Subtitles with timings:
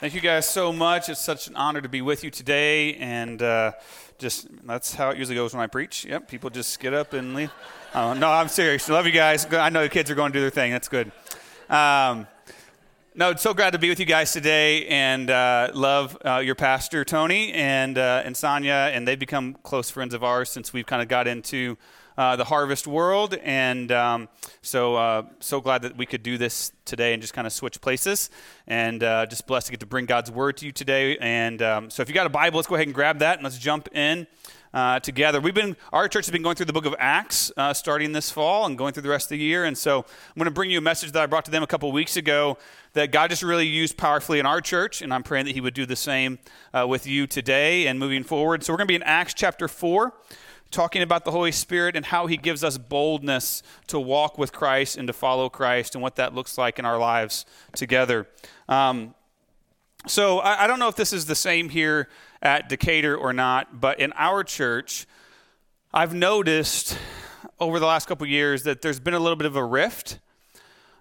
[0.00, 1.10] Thank you guys so much.
[1.10, 2.94] It's such an honor to be with you today.
[2.94, 3.72] And uh,
[4.16, 6.06] just that's how it usually goes when I preach.
[6.06, 7.52] Yep, people just get up and leave.
[7.94, 8.88] Oh, no, I'm serious.
[8.88, 9.46] Love you guys.
[9.52, 10.72] I know the kids are going to do their thing.
[10.72, 11.12] That's good.
[11.68, 12.26] Um,
[13.14, 16.54] no, it's so glad to be with you guys today, and uh, love uh, your
[16.54, 20.86] pastor Tony and uh, and Sonia, and they've become close friends of ours since we've
[20.86, 21.76] kind of got into
[22.20, 24.28] uh, the harvest world, and um,
[24.60, 27.80] so uh, so glad that we could do this today and just kind of switch
[27.80, 28.28] places,
[28.66, 31.16] and uh, just blessed to get to bring God's word to you today.
[31.16, 33.44] And um, so, if you got a Bible, let's go ahead and grab that and
[33.44, 34.26] let's jump in.
[34.72, 35.40] Uh, together.
[35.40, 38.30] We've been our church has been going through the book of Acts uh, starting this
[38.30, 39.64] fall and going through the rest of the year.
[39.64, 41.66] And so I'm going to bring you a message that I brought to them a
[41.66, 42.56] couple weeks ago
[42.92, 45.74] that God just really used powerfully in our church, and I'm praying that He would
[45.74, 46.38] do the same
[46.72, 48.62] uh, with you today and moving forward.
[48.62, 50.14] So we're going to be in Acts chapter four
[50.70, 54.96] talking about the Holy Spirit and how He gives us boldness to walk with Christ
[54.96, 58.28] and to follow Christ and what that looks like in our lives together.
[58.68, 59.14] Um,
[60.06, 62.08] so I, I, don't know if this is the same here
[62.40, 65.06] at Decatur or not, but in our church,
[65.92, 66.96] I've noticed
[67.58, 70.18] over the last couple years that there's been a little bit of a rift.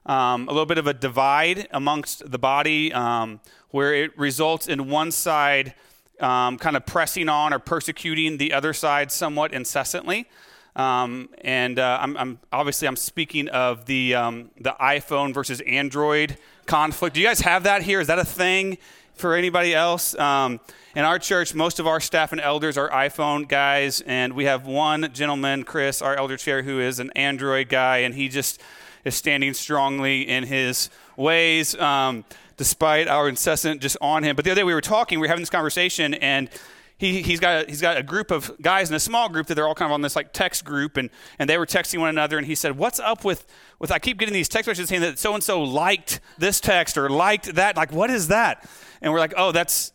[0.06, 4.90] Um, a little bit of a divide amongst the body um, where it results in
[4.90, 5.76] one side
[6.20, 10.28] um, kind of pressing on or persecuting the other side somewhat incessantly.
[10.76, 16.38] Um, and uh, I'm, I'm, obviously I'm speaking of the um, the iPhone versus Android
[16.68, 17.16] conflict.
[17.16, 18.00] Do you guys have that here?
[18.00, 18.78] Is that a thing
[19.14, 20.18] for anybody else?
[20.18, 20.60] Um,
[20.96, 24.66] in our church, most of our staff and elders are iPhone guys, and we have
[24.66, 28.62] one gentleman, Chris, our elder chair, who is an Android guy, and he just
[29.04, 31.76] is standing strongly in his ways.
[31.76, 32.26] Um,
[32.60, 34.36] despite our incessant just on him.
[34.36, 36.50] But the other day we were talking, we were having this conversation, and
[36.98, 39.56] he, he's got a, he's got a group of guys in a small group that
[39.56, 42.10] they're all kind of on this like text group, and, and they were texting one
[42.10, 42.38] another.
[42.38, 43.48] And he said, "What's up with
[43.80, 46.98] with I keep getting these text messages saying that so and so liked this text
[46.98, 47.78] or liked that.
[47.78, 48.70] Like, what is that?"
[49.02, 49.94] And we're like, "Oh, that's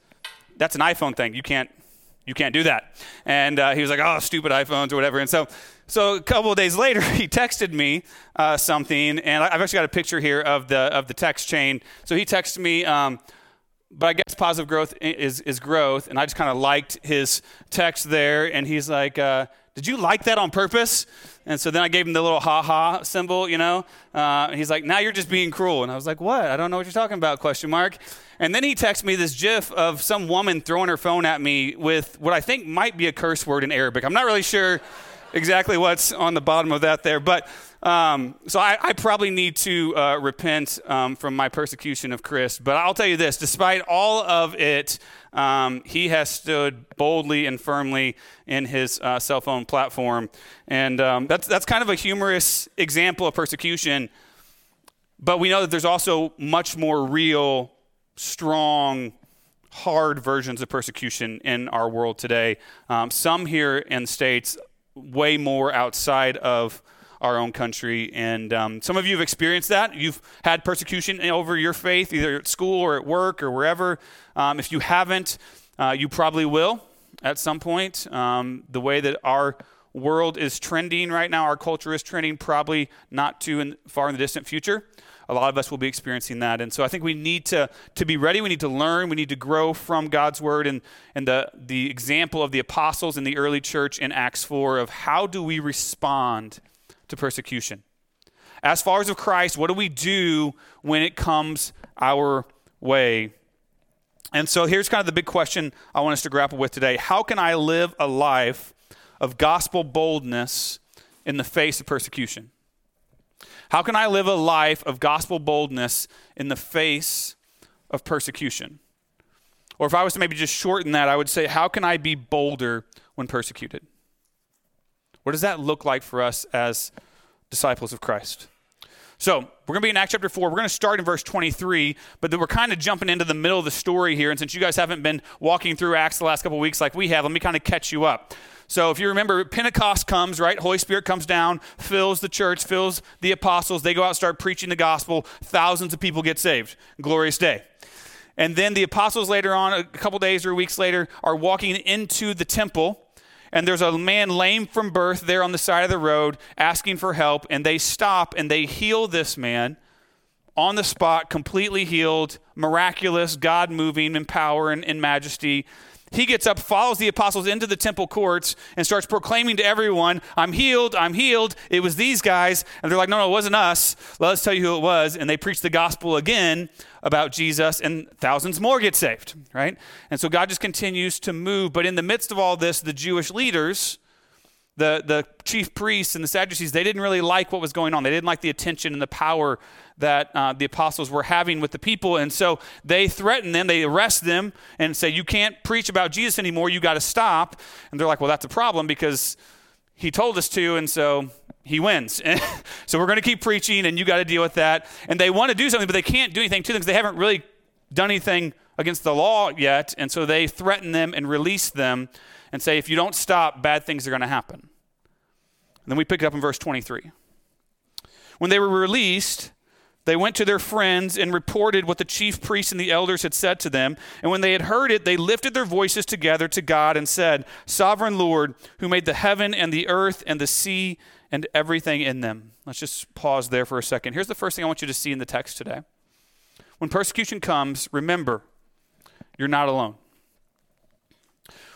[0.57, 1.35] that's an iPhone thing.
[1.35, 1.71] You can't
[2.27, 2.95] you can't do that."
[3.25, 5.47] And uh, he was like, "Oh, stupid iPhones or whatever." And so
[5.87, 8.05] so a couple of days later, he texted me
[8.37, 11.81] uh, something, and I've actually got a picture here of the of the text chain.
[12.05, 13.21] So he texted me, um,
[13.91, 17.43] but I guess positive growth is is growth, and I just kind of liked his
[17.71, 21.07] text there, and he's like, uh, "Did you like that on purpose?"
[21.47, 23.85] And so then I gave him the little ha ha symbol, you know.
[24.15, 26.45] Uh, and he's like, "Now you're just being cruel," and I was like, "What?
[26.45, 27.99] I don't know what you're talking about?" Question mark.
[28.39, 31.77] And then he texted me this GIF of some woman throwing her phone at me
[31.77, 34.05] with what I think might be a curse word in Arabic.
[34.05, 34.81] I'm not really sure
[35.33, 37.21] exactly what's on the bottom of that there.
[37.21, 37.49] But
[37.85, 42.59] um, so I, I, probably need to uh, repent um, from my persecution of Chris.
[42.59, 44.99] But I'll tell you this despite all of it,
[45.35, 50.31] um, he has stood boldly and firmly in his uh, cell phone platform.
[50.67, 54.09] And um, that's, that's kind of a humorous example of persecution.
[55.21, 57.71] But we know that there's also much more real,
[58.17, 59.13] strong,
[59.71, 62.57] hard versions of persecution in our world today.
[62.89, 64.57] Um, some here in the States
[64.95, 66.83] way more outside of
[67.25, 68.13] our own country.
[68.13, 69.95] And um, some of you have experienced that.
[69.95, 73.99] You've had persecution over your faith, either at school or at work or wherever.
[74.37, 75.39] Um, if you haven't,
[75.79, 76.85] uh, you probably will
[77.23, 78.07] at some point.
[78.13, 79.57] Um, the way that our
[79.95, 84.15] world is trending right now, our culture is trending, probably not too in, far in
[84.15, 84.85] the distant future
[85.29, 86.61] a lot of us will be experiencing that.
[86.61, 88.43] And so I think we need to, to be ready.
[88.43, 89.09] We need to learn.
[89.09, 90.83] We need to grow from God's word and,
[91.15, 94.91] and the, the example of the apostles in the early church in Acts 4 of
[94.91, 96.61] how do we respond
[97.09, 97.83] to persecution.
[98.63, 102.47] As as of Christ, what do we do when it comes our
[102.81, 103.35] way?
[104.33, 106.97] And so here's kind of the big question I want us to grapple with today.
[106.97, 108.75] How can I live a life
[109.21, 110.81] of gospel boldness
[111.25, 112.51] in the face of persecution?
[113.69, 117.37] How can I live a life of gospel boldness in the face
[117.91, 118.81] of persecution?
[119.79, 121.97] Or if I was to maybe just shorten that, I would say, how can I
[121.97, 122.85] be bolder
[123.15, 123.87] when persecuted?
[125.25, 126.93] What does that look like for us as
[127.51, 128.47] disciples of Christ?
[129.17, 130.51] So we're going to be in Acts chapter 4.
[130.51, 133.33] We're going to start in verse 23, but then we're kind of jumping into the
[133.33, 134.31] middle of the story here.
[134.31, 137.09] And since you guys haven't been walking through Acts the last couple weeks like we
[137.09, 138.35] have, let me kind of catch you up.
[138.67, 140.59] So if you remember, Pentecost comes, right?
[140.59, 143.83] Holy Spirit comes down, fills the church, fills the apostles.
[143.83, 145.23] They go out and start preaching the gospel.
[145.43, 146.77] Thousands of people get saved.
[147.01, 147.63] Glorious day.
[148.37, 152.35] And then the apostles later on, a couple days or weeks later, are walking into
[152.35, 153.01] the temple.
[153.55, 156.97] And there's a man lame from birth there on the side of the road asking
[156.97, 157.47] for help.
[157.49, 159.77] And they stop and they heal this man
[160.57, 165.67] on the spot, completely healed, miraculous, God moving in power and in majesty
[166.15, 170.23] he gets up, follows the apostles into the temple courts, and starts proclaiming to everyone,
[170.37, 171.55] I'm healed, I'm healed.
[171.71, 172.65] It was these guys.
[172.83, 173.97] And they're like, no, no, it wasn't us.
[174.19, 175.17] Let us tell you who it was.
[175.17, 176.69] And they preach the gospel again
[177.03, 179.77] about Jesus, and thousands more get saved, right?
[180.11, 181.73] And so God just continues to move.
[181.73, 183.99] But in the midst of all this, the Jewish leaders,
[184.77, 188.03] the, the chief priests and the Sadducees, they didn't really like what was going on.
[188.03, 189.59] They didn't like the attention and the power
[189.99, 192.17] that uh, the apostles were having with the people.
[192.17, 196.39] And so they threaten them, they arrest them and say, You can't preach about Jesus
[196.39, 197.61] anymore, you got to stop.
[197.91, 199.37] And they're like, Well, that's a problem because
[199.95, 201.31] he told us to, and so
[201.63, 202.21] he wins.
[202.87, 204.87] so we're going to keep preaching, and you got to deal with that.
[205.09, 206.95] And they want to do something, but they can't do anything to them because they
[206.95, 207.45] haven't really
[207.93, 209.95] done anything against the law yet.
[209.97, 212.09] And so they threaten them and release them
[212.55, 214.61] and say, If you don't stop, bad things are going to happen.
[214.61, 217.11] And then we pick it up in verse 23.
[218.39, 219.51] When they were released,
[220.05, 223.35] they went to their friends and reported what the chief priests and the elders had
[223.35, 223.97] said to them.
[224.23, 227.45] And when they had heard it, they lifted their voices together to God and said,
[227.67, 230.97] Sovereign Lord, who made the heaven and the earth and the sea
[231.33, 232.53] and everything in them.
[232.65, 234.13] Let's just pause there for a second.
[234.15, 235.81] Here's the first thing I want you to see in the text today.
[236.79, 238.43] When persecution comes, remember,
[239.39, 239.97] you're not alone.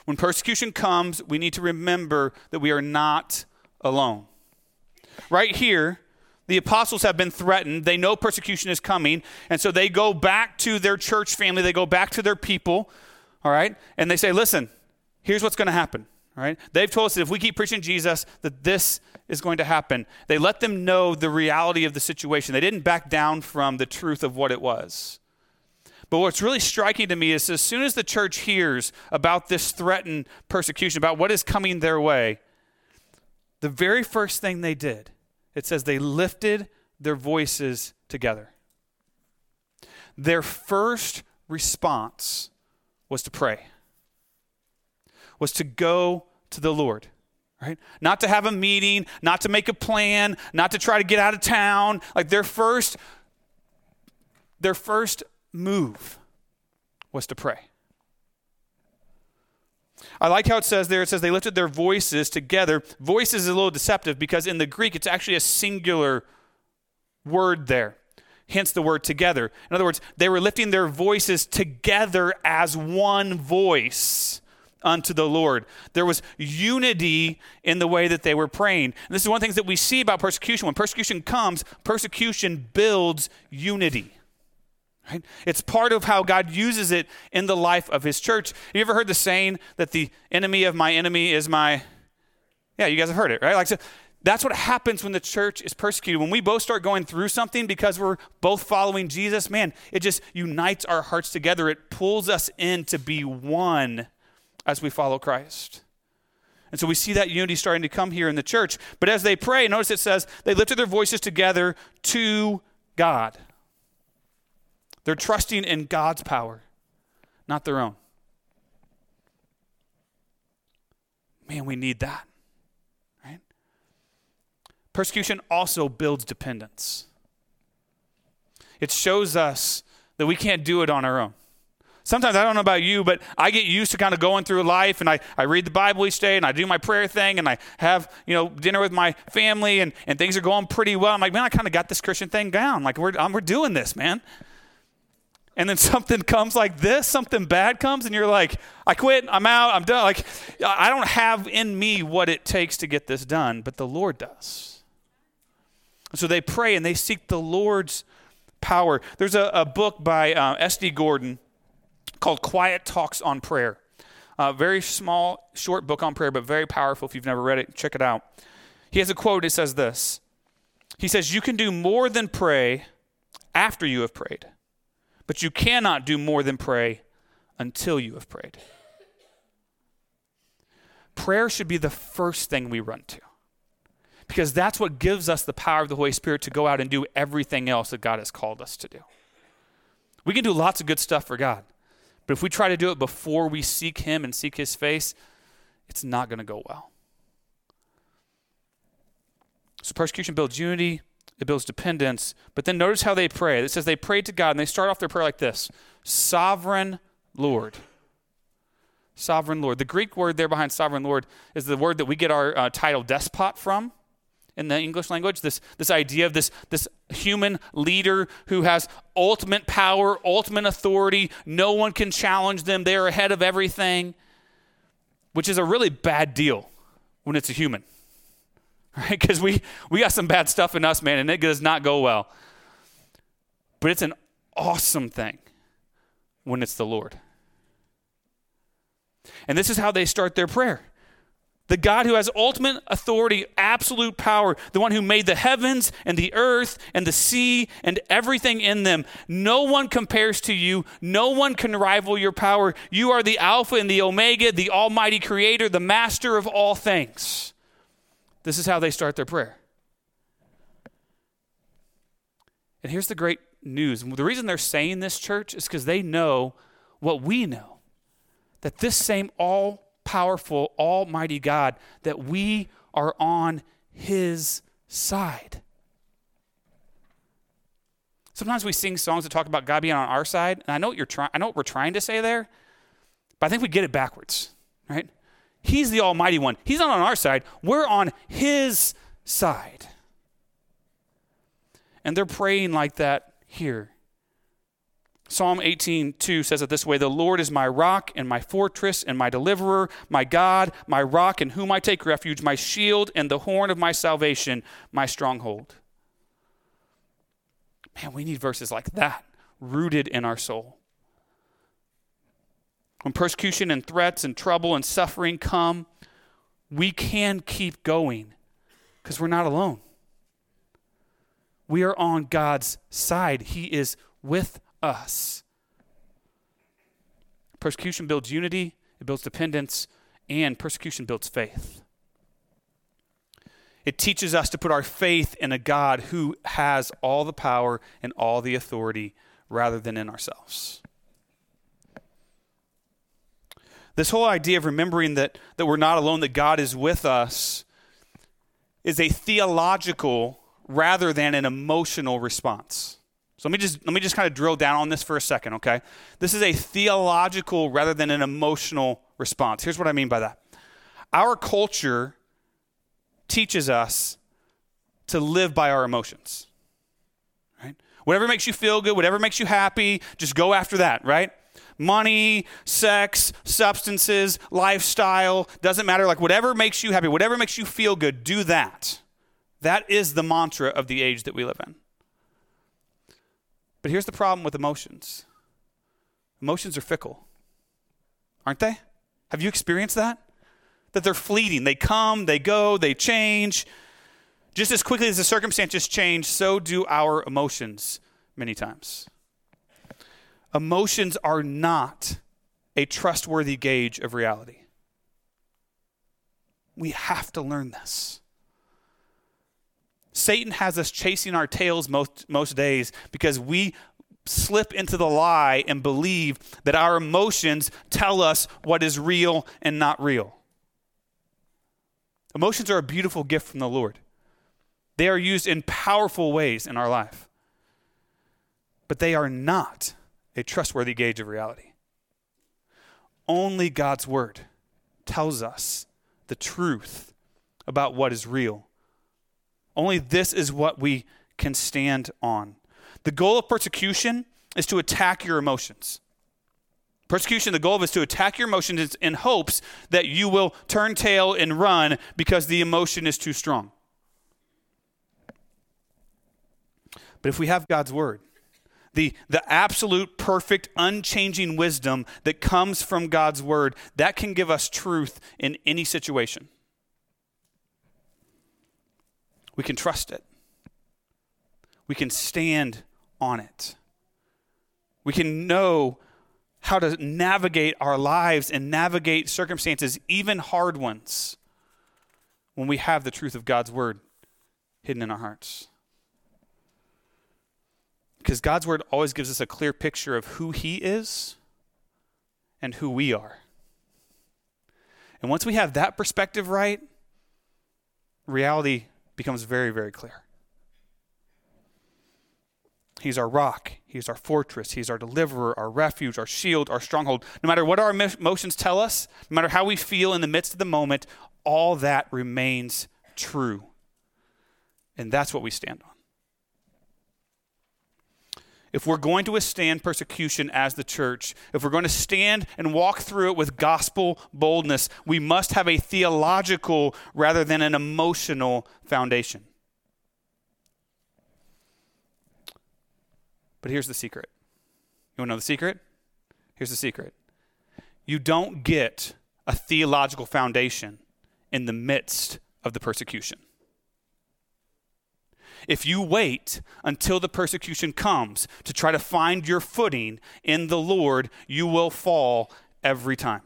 [0.09, 3.45] When persecution comes, we need to remember that we are not
[3.83, 4.25] alone.
[5.29, 6.01] Right here,
[6.47, 7.85] the apostles have been threatened.
[7.85, 9.23] They know persecution is coming.
[9.51, 12.89] And so they go back to their church family, they go back to their people,
[13.45, 13.77] all right?
[13.99, 14.71] And they say, listen,
[15.21, 16.07] here's what's going to happen.
[16.39, 16.59] All right?
[16.73, 20.07] They've told us that if we keep preaching Jesus, that this is going to happen.
[20.27, 22.55] They let them know the reality of the situation.
[22.55, 25.21] They didn't back down from the truth of what it was.
[26.11, 29.73] But what's really striking to me is as soon as the church hears about this
[29.73, 32.41] threatened persecution, about what is coming their way,
[33.61, 35.11] the very first thing they did
[35.55, 36.69] it says they lifted
[37.01, 38.51] their voices together.
[40.17, 42.51] Their first response
[43.09, 43.67] was to pray,
[45.39, 47.09] was to go to the Lord.
[47.61, 47.77] Right?
[48.01, 51.19] Not to have a meeting, not to make a plan, not to try to get
[51.19, 52.01] out of town.
[52.15, 52.97] Like their first
[54.61, 56.19] their first move
[57.13, 57.61] was to pray.
[60.21, 62.83] I like how it says there, it says they lifted their voices together.
[63.01, 66.25] Voices is a little deceptive because in the Greek it's actually a singular
[67.25, 67.97] word there,
[68.49, 69.51] hence the word together.
[69.71, 74.41] In other words, they were lifting their voices together as one voice
[74.83, 75.67] unto the Lord.
[75.93, 78.95] There was unity in the way that they were praying.
[79.09, 80.67] And this is one of the things that we see about persecution.
[80.67, 84.18] When persecution comes, persecution builds unity.
[85.11, 85.25] Right?
[85.47, 88.51] It's part of how God uses it in the life of his church.
[88.51, 91.83] Have you ever heard the saying that the enemy of my enemy is my
[92.79, 93.55] Yeah, you guys have heard it, right?
[93.55, 93.77] Like so
[94.23, 96.21] that's what happens when the church is persecuted.
[96.21, 100.21] When we both start going through something because we're both following Jesus, man, it just
[100.33, 101.69] unites our hearts together.
[101.69, 104.09] It pulls us in to be one
[104.67, 105.83] as we follow Christ.
[106.71, 108.77] And so we see that unity starting to come here in the church.
[109.01, 112.61] But as they pray, notice it says they lifted their voices together to
[112.97, 113.39] God.
[115.09, 116.65] They're trusting in God's power,
[117.49, 117.97] not their own.
[121.49, 122.29] Man, we need that.
[123.25, 123.39] Right?
[124.93, 127.07] Persecution also builds dependence.
[128.81, 129.83] It shows us
[130.19, 131.33] that we can't do it on our own.
[132.05, 134.63] Sometimes I don't know about you, but I get used to kind of going through
[134.65, 137.39] life and I, I read the Bible each day and I do my prayer thing
[137.39, 140.97] and I have, you know, dinner with my family and, and things are going pretty
[140.97, 141.15] well.
[141.15, 142.83] I'm like, man, I kind of got this Christian thing down.
[142.83, 144.21] Like we're, um, we're doing this, man
[145.59, 148.55] and then something comes like this, something bad comes, and you're like,
[148.87, 150.05] I quit, I'm out, I'm done.
[150.05, 150.25] Like,
[150.65, 154.17] I don't have in me what it takes to get this done, but the Lord
[154.17, 154.81] does.
[156.15, 158.05] So they pray and they seek the Lord's
[158.63, 159.03] power.
[159.19, 160.91] There's a, a book by uh, S.D.
[160.91, 161.39] Gordon
[162.21, 163.79] called Quiet Talks on Prayer.
[164.39, 167.09] A very small, short book on prayer, but very powerful.
[167.09, 168.23] If you've never read it, check it out.
[168.91, 169.45] He has a quote.
[169.45, 170.21] It says this
[170.97, 172.87] He says, You can do more than pray
[173.53, 174.47] after you have prayed.
[175.29, 177.03] But you cannot do more than pray
[177.61, 178.59] until you have prayed.
[181.15, 183.21] Prayer should be the first thing we run to
[184.27, 186.89] because that's what gives us the power of the Holy Spirit to go out and
[186.89, 189.01] do everything else that God has called us to do.
[190.25, 191.65] We can do lots of good stuff for God,
[192.27, 195.15] but if we try to do it before we seek Him and seek His face,
[195.89, 196.91] it's not going to go well.
[199.83, 201.01] So persecution builds unity,
[201.41, 202.35] it builds dependence.
[202.55, 203.63] But then notice how they pray.
[203.63, 205.71] It says they prayed to God, and they start off their prayer like this
[206.03, 206.99] Sovereign
[207.37, 207.77] Lord.
[209.15, 209.79] Sovereign Lord.
[209.79, 212.71] The Greek word there behind sovereign Lord is the word that we get our uh,
[212.71, 213.93] title despot from
[214.57, 215.41] in the English language.
[215.41, 221.31] This, this idea of this, this human leader who has ultimate power, ultimate authority.
[221.45, 224.15] No one can challenge them, they are ahead of everything.
[225.33, 226.69] which is a really bad deal
[227.23, 227.85] when it's a human,
[228.97, 229.11] right?
[229.11, 232.01] Because we, we got some bad stuff in us, man, and it does not go
[232.01, 232.29] well.
[233.81, 234.15] But it's an
[234.57, 235.39] awesome thing
[236.45, 237.21] when it's the Lord.
[239.47, 240.83] And this is how they start their prayer.
[241.69, 246.17] The God who has ultimate authority, absolute power, the one who made the heavens and
[246.17, 249.05] the earth and the sea and everything in them.
[249.29, 250.87] No one compares to you.
[251.03, 252.75] No one can rival your power.
[252.91, 257.53] You are the Alpha and the Omega, the Almighty Creator, the Master of all things.
[258.43, 259.57] This is how they start their prayer.
[262.83, 264.03] And here's the great news.
[264.03, 266.55] The reason they're saying this, church, is because they know
[267.01, 267.79] what we know
[268.61, 275.63] that this same all powerful, almighty God, that we are on his side.
[278.33, 280.89] Sometimes we sing songs that talk about God being on our side, and I know
[280.89, 282.49] what you're trying I know what we're trying to say there,
[283.39, 284.51] but I think we get it backwards,
[284.89, 285.09] right?
[285.63, 286.57] He's the almighty one.
[286.65, 287.43] He's not on our side.
[287.63, 289.87] We're on his side.
[292.05, 293.91] And they're praying like that here.
[295.29, 299.19] Psalm 18:2 says it this way, "The Lord is my rock and my fortress and
[299.19, 303.41] my deliverer, my God, my rock in whom I take refuge, my shield and the
[303.41, 305.75] horn of my salvation, my stronghold."
[308.03, 309.27] Man, we need verses like that
[309.61, 310.78] rooted in our soul.
[313.03, 315.87] When persecution and threats and trouble and suffering come,
[316.71, 318.35] we can keep going
[319.03, 319.81] because we're not alone.
[321.69, 323.43] We are on God's side.
[323.43, 325.43] He is with us.
[327.61, 329.89] Persecution builds unity, it builds dependence,
[330.29, 331.83] and persecution builds faith.
[333.85, 337.81] It teaches us to put our faith in a God who has all the power
[338.03, 339.15] and all the authority
[339.49, 340.83] rather than in ourselves.
[343.99, 347.65] This whole idea of remembering that, that we're not alone, that God is with us,
[348.85, 350.39] is a theological
[350.69, 352.99] rather than an emotional response.
[353.39, 355.21] So let me just let me just kind of drill down on this for a
[355.21, 355.81] second, okay?
[356.21, 359.65] This is a theological rather than an emotional response.
[359.65, 360.39] Here's what I mean by that.
[361.13, 362.15] Our culture
[363.27, 364.17] teaches us
[365.09, 366.47] to live by our emotions.
[367.61, 367.75] Right?
[368.05, 371.33] Whatever makes you feel good, whatever makes you happy, just go after that, right?
[371.79, 376.07] Money, sex, substances, lifestyle, doesn't matter.
[376.07, 379.01] Like whatever makes you happy, whatever makes you feel good, do that.
[379.61, 381.75] That is the mantra of the age that we live in.
[383.83, 385.25] But here's the problem with emotions
[386.41, 387.27] emotions are fickle,
[388.45, 388.79] aren't they?
[389.31, 390.19] Have you experienced that?
[390.93, 391.65] That they're fleeting.
[391.65, 393.67] They come, they go, they change.
[394.55, 398.01] Just as quickly as the circumstances change, so do our emotions
[398.37, 399.07] many times.
[400.55, 402.19] Emotions are not
[402.77, 404.61] a trustworthy gauge of reality.
[406.77, 408.21] We have to learn this.
[410.13, 413.75] Satan has us chasing our tails most, most days because we
[414.27, 419.79] slip into the lie and believe that our emotions tell us what is real and
[419.79, 420.37] not real.
[422.35, 423.99] Emotions are a beautiful gift from the Lord.
[424.97, 427.29] They are used in powerful ways in our life.
[428.87, 429.95] But they are not
[430.37, 431.73] a trustworthy gauge of reality.
[433.27, 434.41] Only God's Word
[435.05, 435.87] tells us
[436.29, 437.13] the truth
[437.67, 438.69] about what is real
[439.79, 441.05] only this is what we
[441.39, 442.57] can stand on.
[443.05, 446.01] The goal of persecution is to attack your emotions.
[447.07, 451.33] Persecution, the goal is to attack your emotions in hopes that you will turn tail
[451.33, 453.71] and run because the emotion is too strong.
[457.23, 458.21] But if we have God's word,
[458.99, 464.69] the, the absolute, perfect, unchanging wisdom that comes from God's word, that can give us
[464.69, 466.49] truth in any situation.
[469.55, 470.25] We can trust it.
[471.87, 472.83] We can stand
[473.21, 473.77] on it.
[475.05, 475.99] We can know
[476.63, 481.37] how to navigate our lives and navigate circumstances, even hard ones,
[482.57, 484.01] when we have the truth of God's word
[484.83, 485.69] hidden in our hearts.
[488.29, 491.37] Because God's word always gives us a clear picture of who He is
[492.61, 493.39] and who we are.
[495.23, 496.79] And once we have that perspective right,
[498.27, 498.85] reality
[499.17, 500.25] becomes very, very clear.
[503.01, 503.73] He's our rock.
[503.87, 504.73] He's our fortress.
[504.73, 507.25] He's our deliverer, our refuge, our shield, our stronghold.
[507.43, 510.53] No matter what our emotions tell us, no matter how we feel in the midst
[510.53, 511.07] of the moment,
[511.45, 513.65] all that remains true.
[514.99, 515.98] And that's what we stand on.
[518.73, 522.73] If we're going to withstand persecution as the church, if we're going to stand and
[522.75, 528.67] walk through it with gospel boldness, we must have a theological rather than an emotional
[528.85, 529.45] foundation.
[533.61, 534.29] But here's the secret.
[535.17, 535.79] You want to know the secret?
[536.55, 537.13] Here's the secret.
[538.05, 539.15] You don't get
[539.47, 540.99] a theological foundation
[541.51, 543.39] in the midst of the persecution.
[545.67, 550.79] If you wait until the persecution comes to try to find your footing in the
[550.79, 552.51] Lord, you will fall
[552.83, 553.43] every time.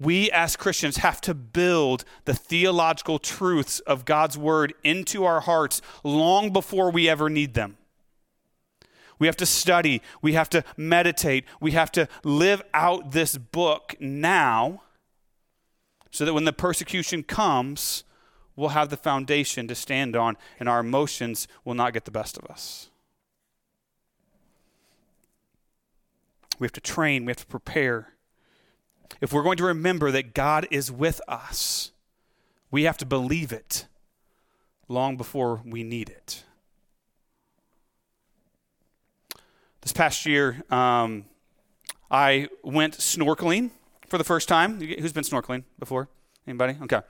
[0.00, 5.82] We as Christians have to build the theological truths of God's word into our hearts
[6.04, 7.76] long before we ever need them.
[9.18, 13.96] We have to study, we have to meditate, we have to live out this book
[13.98, 14.82] now
[16.12, 18.04] so that when the persecution comes,
[18.58, 22.36] we'll have the foundation to stand on and our emotions will not get the best
[22.36, 22.90] of us.
[26.58, 28.14] We have to train, we have to prepare.
[29.20, 31.92] If we're going to remember that God is with us,
[32.72, 33.86] we have to believe it
[34.88, 36.42] long before we need it.
[39.82, 41.26] This past year, um,
[42.10, 43.70] I went snorkeling
[44.08, 44.80] for the first time.
[44.80, 46.08] Who's been snorkeling before?
[46.44, 46.76] Anybody?
[46.82, 47.00] Okay.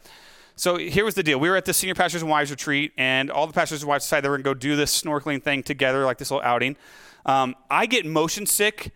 [0.58, 1.38] So here was the deal.
[1.38, 4.04] We were at the senior pastors and wives retreat, and all the pastors and wives
[4.04, 6.76] decided they were going to go do this snorkeling thing together, like this little outing.
[7.24, 8.90] Um, I get motion sick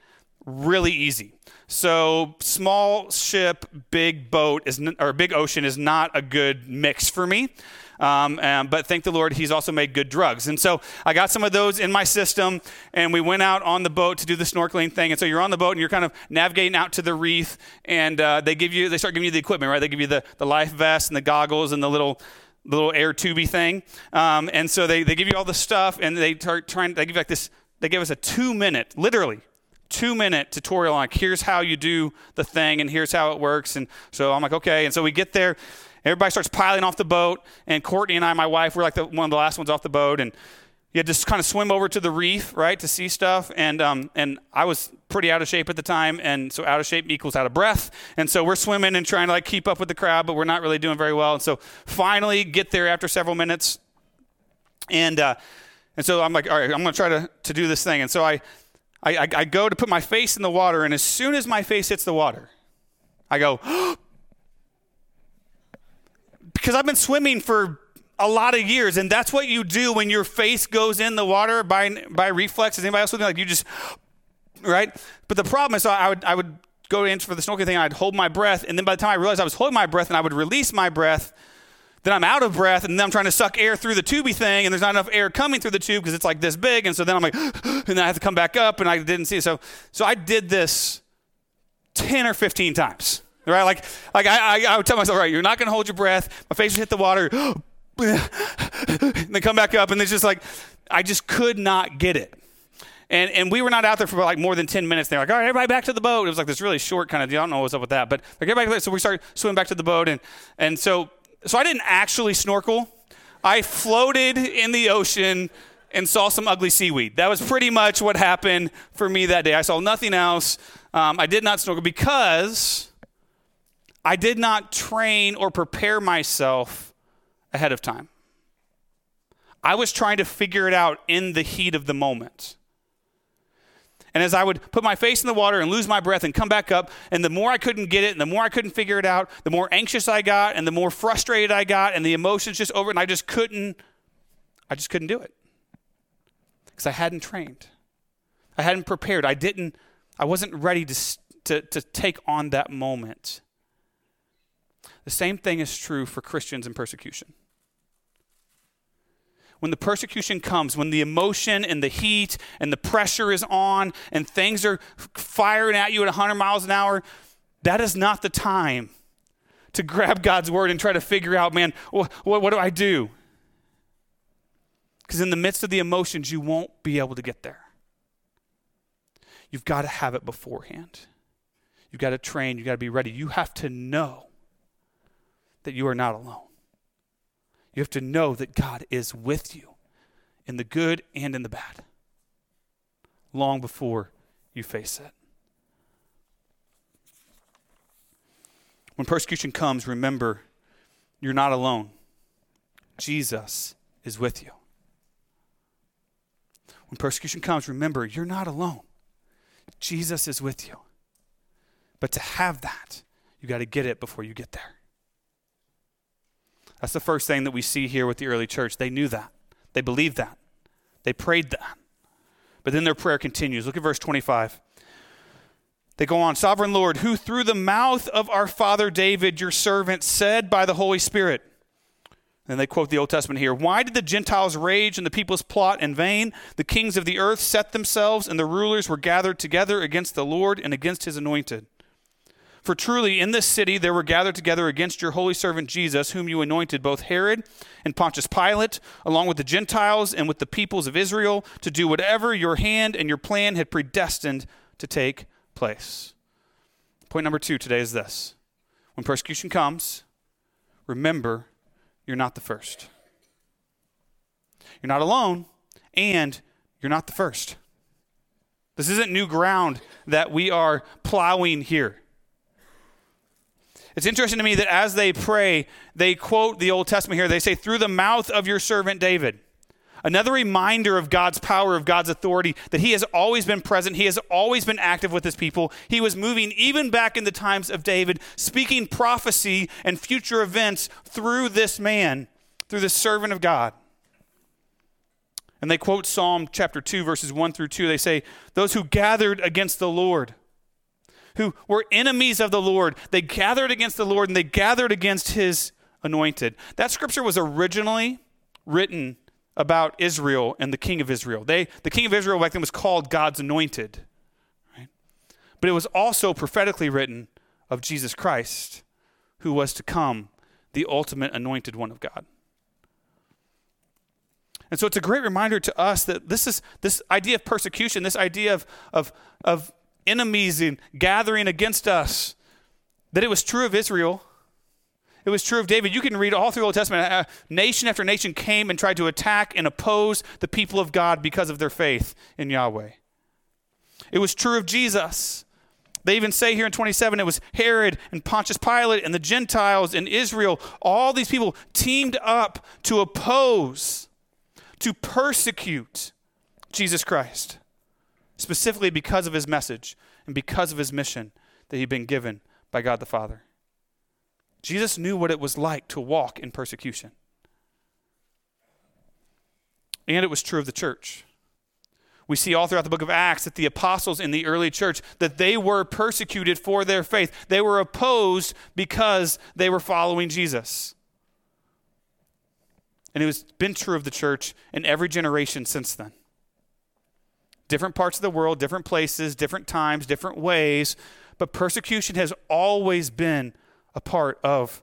[0.44, 1.34] really easy.
[1.68, 7.28] So small ship, big boat is or big ocean is not a good mix for
[7.28, 7.54] me.
[8.00, 8.36] Um,
[8.68, 10.48] but thank the Lord, He's also made good drugs.
[10.48, 12.60] And so I got some of those in my system,
[12.92, 15.12] and we went out on the boat to do the snorkeling thing.
[15.12, 17.56] And so you're on the boat and you're kind of navigating out to the reef,
[17.84, 19.78] and uh, they give you, they start giving you the equipment, right?
[19.78, 22.20] They give you the, the life vest and the goggles and the little
[22.64, 23.82] little air tubey thing.
[24.12, 26.94] Um, and so they, they give you all the stuff, and they start trying.
[26.94, 27.50] They give like this.
[27.80, 29.40] They give us a two minute, literally
[29.92, 33.38] two minute tutorial on like here's how you do the thing and here's how it
[33.38, 35.54] works and so i'm like okay and so we get there
[36.04, 39.04] Everybody starts piling off the boat, and Courtney and I, my wife, we're like the,
[39.04, 40.32] one of the last ones off the boat, and
[40.92, 43.50] you had to kind of swim over to the reef, right, to see stuff.
[43.56, 46.80] And um, and I was pretty out of shape at the time, and so out
[46.80, 47.90] of shape equals out of breath.
[48.16, 50.44] And so we're swimming and trying to like keep up with the crowd, but we're
[50.44, 51.34] not really doing very well.
[51.34, 53.78] And so finally get there after several minutes,
[54.90, 55.36] and uh,
[55.96, 58.02] and so I'm like, all right, I'm gonna try to to do this thing.
[58.02, 58.42] And so I,
[59.02, 61.62] I I go to put my face in the water, and as soon as my
[61.62, 62.50] face hits the water,
[63.30, 63.60] I go.
[66.62, 67.80] because I've been swimming for
[68.20, 71.24] a lot of years, and that's what you do when your face goes in the
[71.24, 72.78] water by by reflex.
[72.78, 73.26] Is anybody else with me?
[73.26, 73.64] Like you just
[74.62, 74.94] right?
[75.26, 76.56] But the problem is, I would I would
[76.88, 77.76] go in for the snorkeling thing.
[77.76, 79.86] I'd hold my breath, and then by the time I realized I was holding my
[79.86, 81.32] breath, and I would release my breath.
[82.04, 84.34] Then I'm out of breath, and then I'm trying to suck air through the tubey
[84.34, 86.86] thing, and there's not enough air coming through the tube because it's like this big,
[86.86, 88.98] and so then I'm like, and then I have to come back up, and I
[88.98, 89.42] didn't see it.
[89.42, 89.58] So,
[89.90, 91.02] so I did this
[91.94, 93.22] ten or fifteen times.
[93.46, 93.62] Right?
[93.64, 95.96] Like, like I, I, I would tell myself, right, you're not going to hold your
[95.96, 96.44] breath.
[96.48, 97.28] My face would hit the water.
[97.32, 97.62] and
[99.34, 99.90] then come back up.
[99.90, 100.42] And it's just like,
[100.90, 102.34] I just could not get it.
[103.10, 105.10] And, and we were not out there for like more than 10 minutes.
[105.10, 106.24] They're like, all right, everybody back to the boat.
[106.24, 107.40] It was like this really short kind of deal.
[107.40, 108.08] I don't know what's up with that.
[108.08, 110.08] But like, everybody, so we started swimming back to the boat.
[110.08, 110.20] And,
[110.56, 111.10] and so,
[111.44, 112.88] so I didn't actually snorkel.
[113.44, 115.50] I floated in the ocean
[115.90, 117.16] and saw some ugly seaweed.
[117.16, 119.54] That was pretty much what happened for me that day.
[119.54, 120.56] I saw nothing else.
[120.94, 122.91] Um, I did not snorkel because
[124.04, 126.92] I did not train or prepare myself
[127.52, 128.08] ahead of time.
[129.62, 132.56] I was trying to figure it out in the heat of the moment.
[134.14, 136.34] And as I would put my face in the water and lose my breath and
[136.34, 138.72] come back up, and the more I couldn't get it, and the more I couldn't
[138.72, 142.04] figure it out, the more anxious I got, and the more frustrated I got, and
[142.04, 143.76] the emotions just over, and I just couldn't,
[144.68, 145.32] I just couldn't do it.
[146.66, 147.68] Because I hadn't trained.
[148.58, 149.24] I hadn't prepared.
[149.24, 149.76] I didn't,
[150.18, 153.41] I wasn't ready to, to, to take on that moment.
[155.04, 157.32] The same thing is true for Christians in persecution.
[159.60, 163.92] When the persecution comes, when the emotion and the heat and the pressure is on
[164.10, 164.80] and things are
[165.14, 167.02] firing at you at 100 miles an hour,
[167.62, 168.90] that is not the time
[169.72, 172.70] to grab God's word and try to figure out, man, what, what, what do I
[172.70, 173.10] do?
[175.06, 177.60] Because in the midst of the emotions, you won't be able to get there.
[179.50, 181.06] You've got to have it beforehand.
[181.90, 182.56] You've got to train.
[182.56, 183.10] You've got to be ready.
[183.10, 184.31] You have to know
[185.64, 186.48] that you are not alone.
[187.74, 189.74] You have to know that God is with you
[190.46, 191.84] in the good and in the bad
[193.32, 194.10] long before
[194.52, 195.12] you face it.
[198.96, 200.42] When persecution comes, remember
[201.20, 201.90] you're not alone.
[202.98, 204.50] Jesus is with you.
[206.88, 208.80] when persecution comes, remember you're not alone.
[209.80, 210.76] Jesus is with you.
[212.00, 213.02] But to have that,
[213.40, 214.81] you got to get it before you get there.
[216.82, 218.76] That's the first thing that we see here with the early church.
[218.76, 219.32] They knew that,
[219.72, 220.36] they believed that,
[221.04, 221.78] they prayed that.
[222.64, 223.66] But then their prayer continues.
[223.66, 224.60] Look at verse 25.
[225.96, 230.02] They go on, Sovereign Lord, who through the mouth of our father David, your servant,
[230.02, 231.42] said by the Holy Spirit,
[232.48, 235.42] and they quote the Old Testament here Why did the Gentiles rage and the peoples
[235.42, 236.32] plot in vain?
[236.56, 240.24] The kings of the earth set themselves, and the rulers were gathered together against the
[240.24, 241.66] Lord and against his anointed.
[242.62, 246.28] For truly in this city there were gathered together against your holy servant Jesus, whom
[246.28, 247.42] you anointed, both Herod
[247.84, 251.88] and Pontius Pilate, along with the Gentiles and with the peoples of Israel, to do
[251.88, 254.46] whatever your hand and your plan had predestined
[254.78, 256.14] to take place.
[257.08, 258.36] Point number two today is this
[258.94, 260.04] when persecution comes,
[260.86, 261.46] remember
[262.06, 262.88] you're not the first.
[264.80, 265.46] You're not alone,
[265.94, 266.40] and
[266.80, 267.56] you're not the first.
[268.76, 272.01] This isn't new ground that we are plowing here.
[273.96, 277.28] It's interesting to me that as they pray, they quote the Old Testament here.
[277.28, 279.40] They say, through the mouth of your servant David.
[280.04, 283.96] Another reminder of God's power, of God's authority, that He has always been present.
[283.96, 285.72] He has always been active with His people.
[285.88, 290.88] He was moving even back in the times of David, speaking prophecy and future events
[291.04, 292.26] through this man,
[292.68, 293.74] through the servant of God.
[295.60, 297.86] And they quote Psalm chapter 2, verses 1 through 2.
[297.86, 298.24] They say,
[298.54, 300.34] Those who gathered against the Lord,
[301.36, 305.32] who were enemies of the Lord, they gathered against the Lord and they gathered against
[305.32, 306.54] His anointed.
[306.76, 308.20] That scripture was originally
[308.66, 309.16] written
[309.56, 311.44] about Israel and the king of Israel.
[311.44, 314.00] They, the king of Israel back then was called God's anointed.
[314.76, 314.88] Right?
[315.60, 317.28] But it was also prophetically written
[317.68, 318.82] of Jesus Christ,
[319.38, 320.28] who was to come,
[320.72, 322.24] the ultimate anointed one of God.
[324.70, 328.02] And so it's a great reminder to us that this is this idea of persecution,
[328.04, 329.12] this idea of, of,
[329.44, 329.70] of
[330.06, 332.34] enemies and gathering against us,
[333.12, 334.22] that it was true of Israel
[335.24, 335.94] it was true of David.
[335.94, 337.12] You can read all through the Old Testament.
[337.12, 341.22] Uh, nation after nation came and tried to attack and oppose the people of God
[341.22, 342.90] because of their faith in Yahweh.
[344.10, 345.44] It was true of Jesus.
[346.04, 349.94] They even say here in 27 it was Herod and Pontius Pilate and the Gentiles
[349.94, 350.60] and Israel.
[350.80, 354.08] All these people teamed up to oppose,
[354.80, 356.10] to persecute
[356.72, 357.58] Jesus Christ,
[358.42, 361.32] specifically because of his message and because of his mission
[361.68, 363.44] that he'd been given by God the Father.
[364.62, 367.12] Jesus knew what it was like to walk in persecution.
[370.06, 371.24] And it was true of the church.
[372.28, 375.02] We see all throughout the book of Acts that the apostles in the early church
[375.18, 377.46] that they were persecuted for their faith.
[377.48, 380.94] They were opposed because they were following Jesus.
[383.14, 386.12] And it has been true of the church in every generation since then.
[387.72, 390.94] Different parts of the world, different places, different times, different ways,
[391.38, 393.54] but persecution has always been
[393.94, 394.82] a part of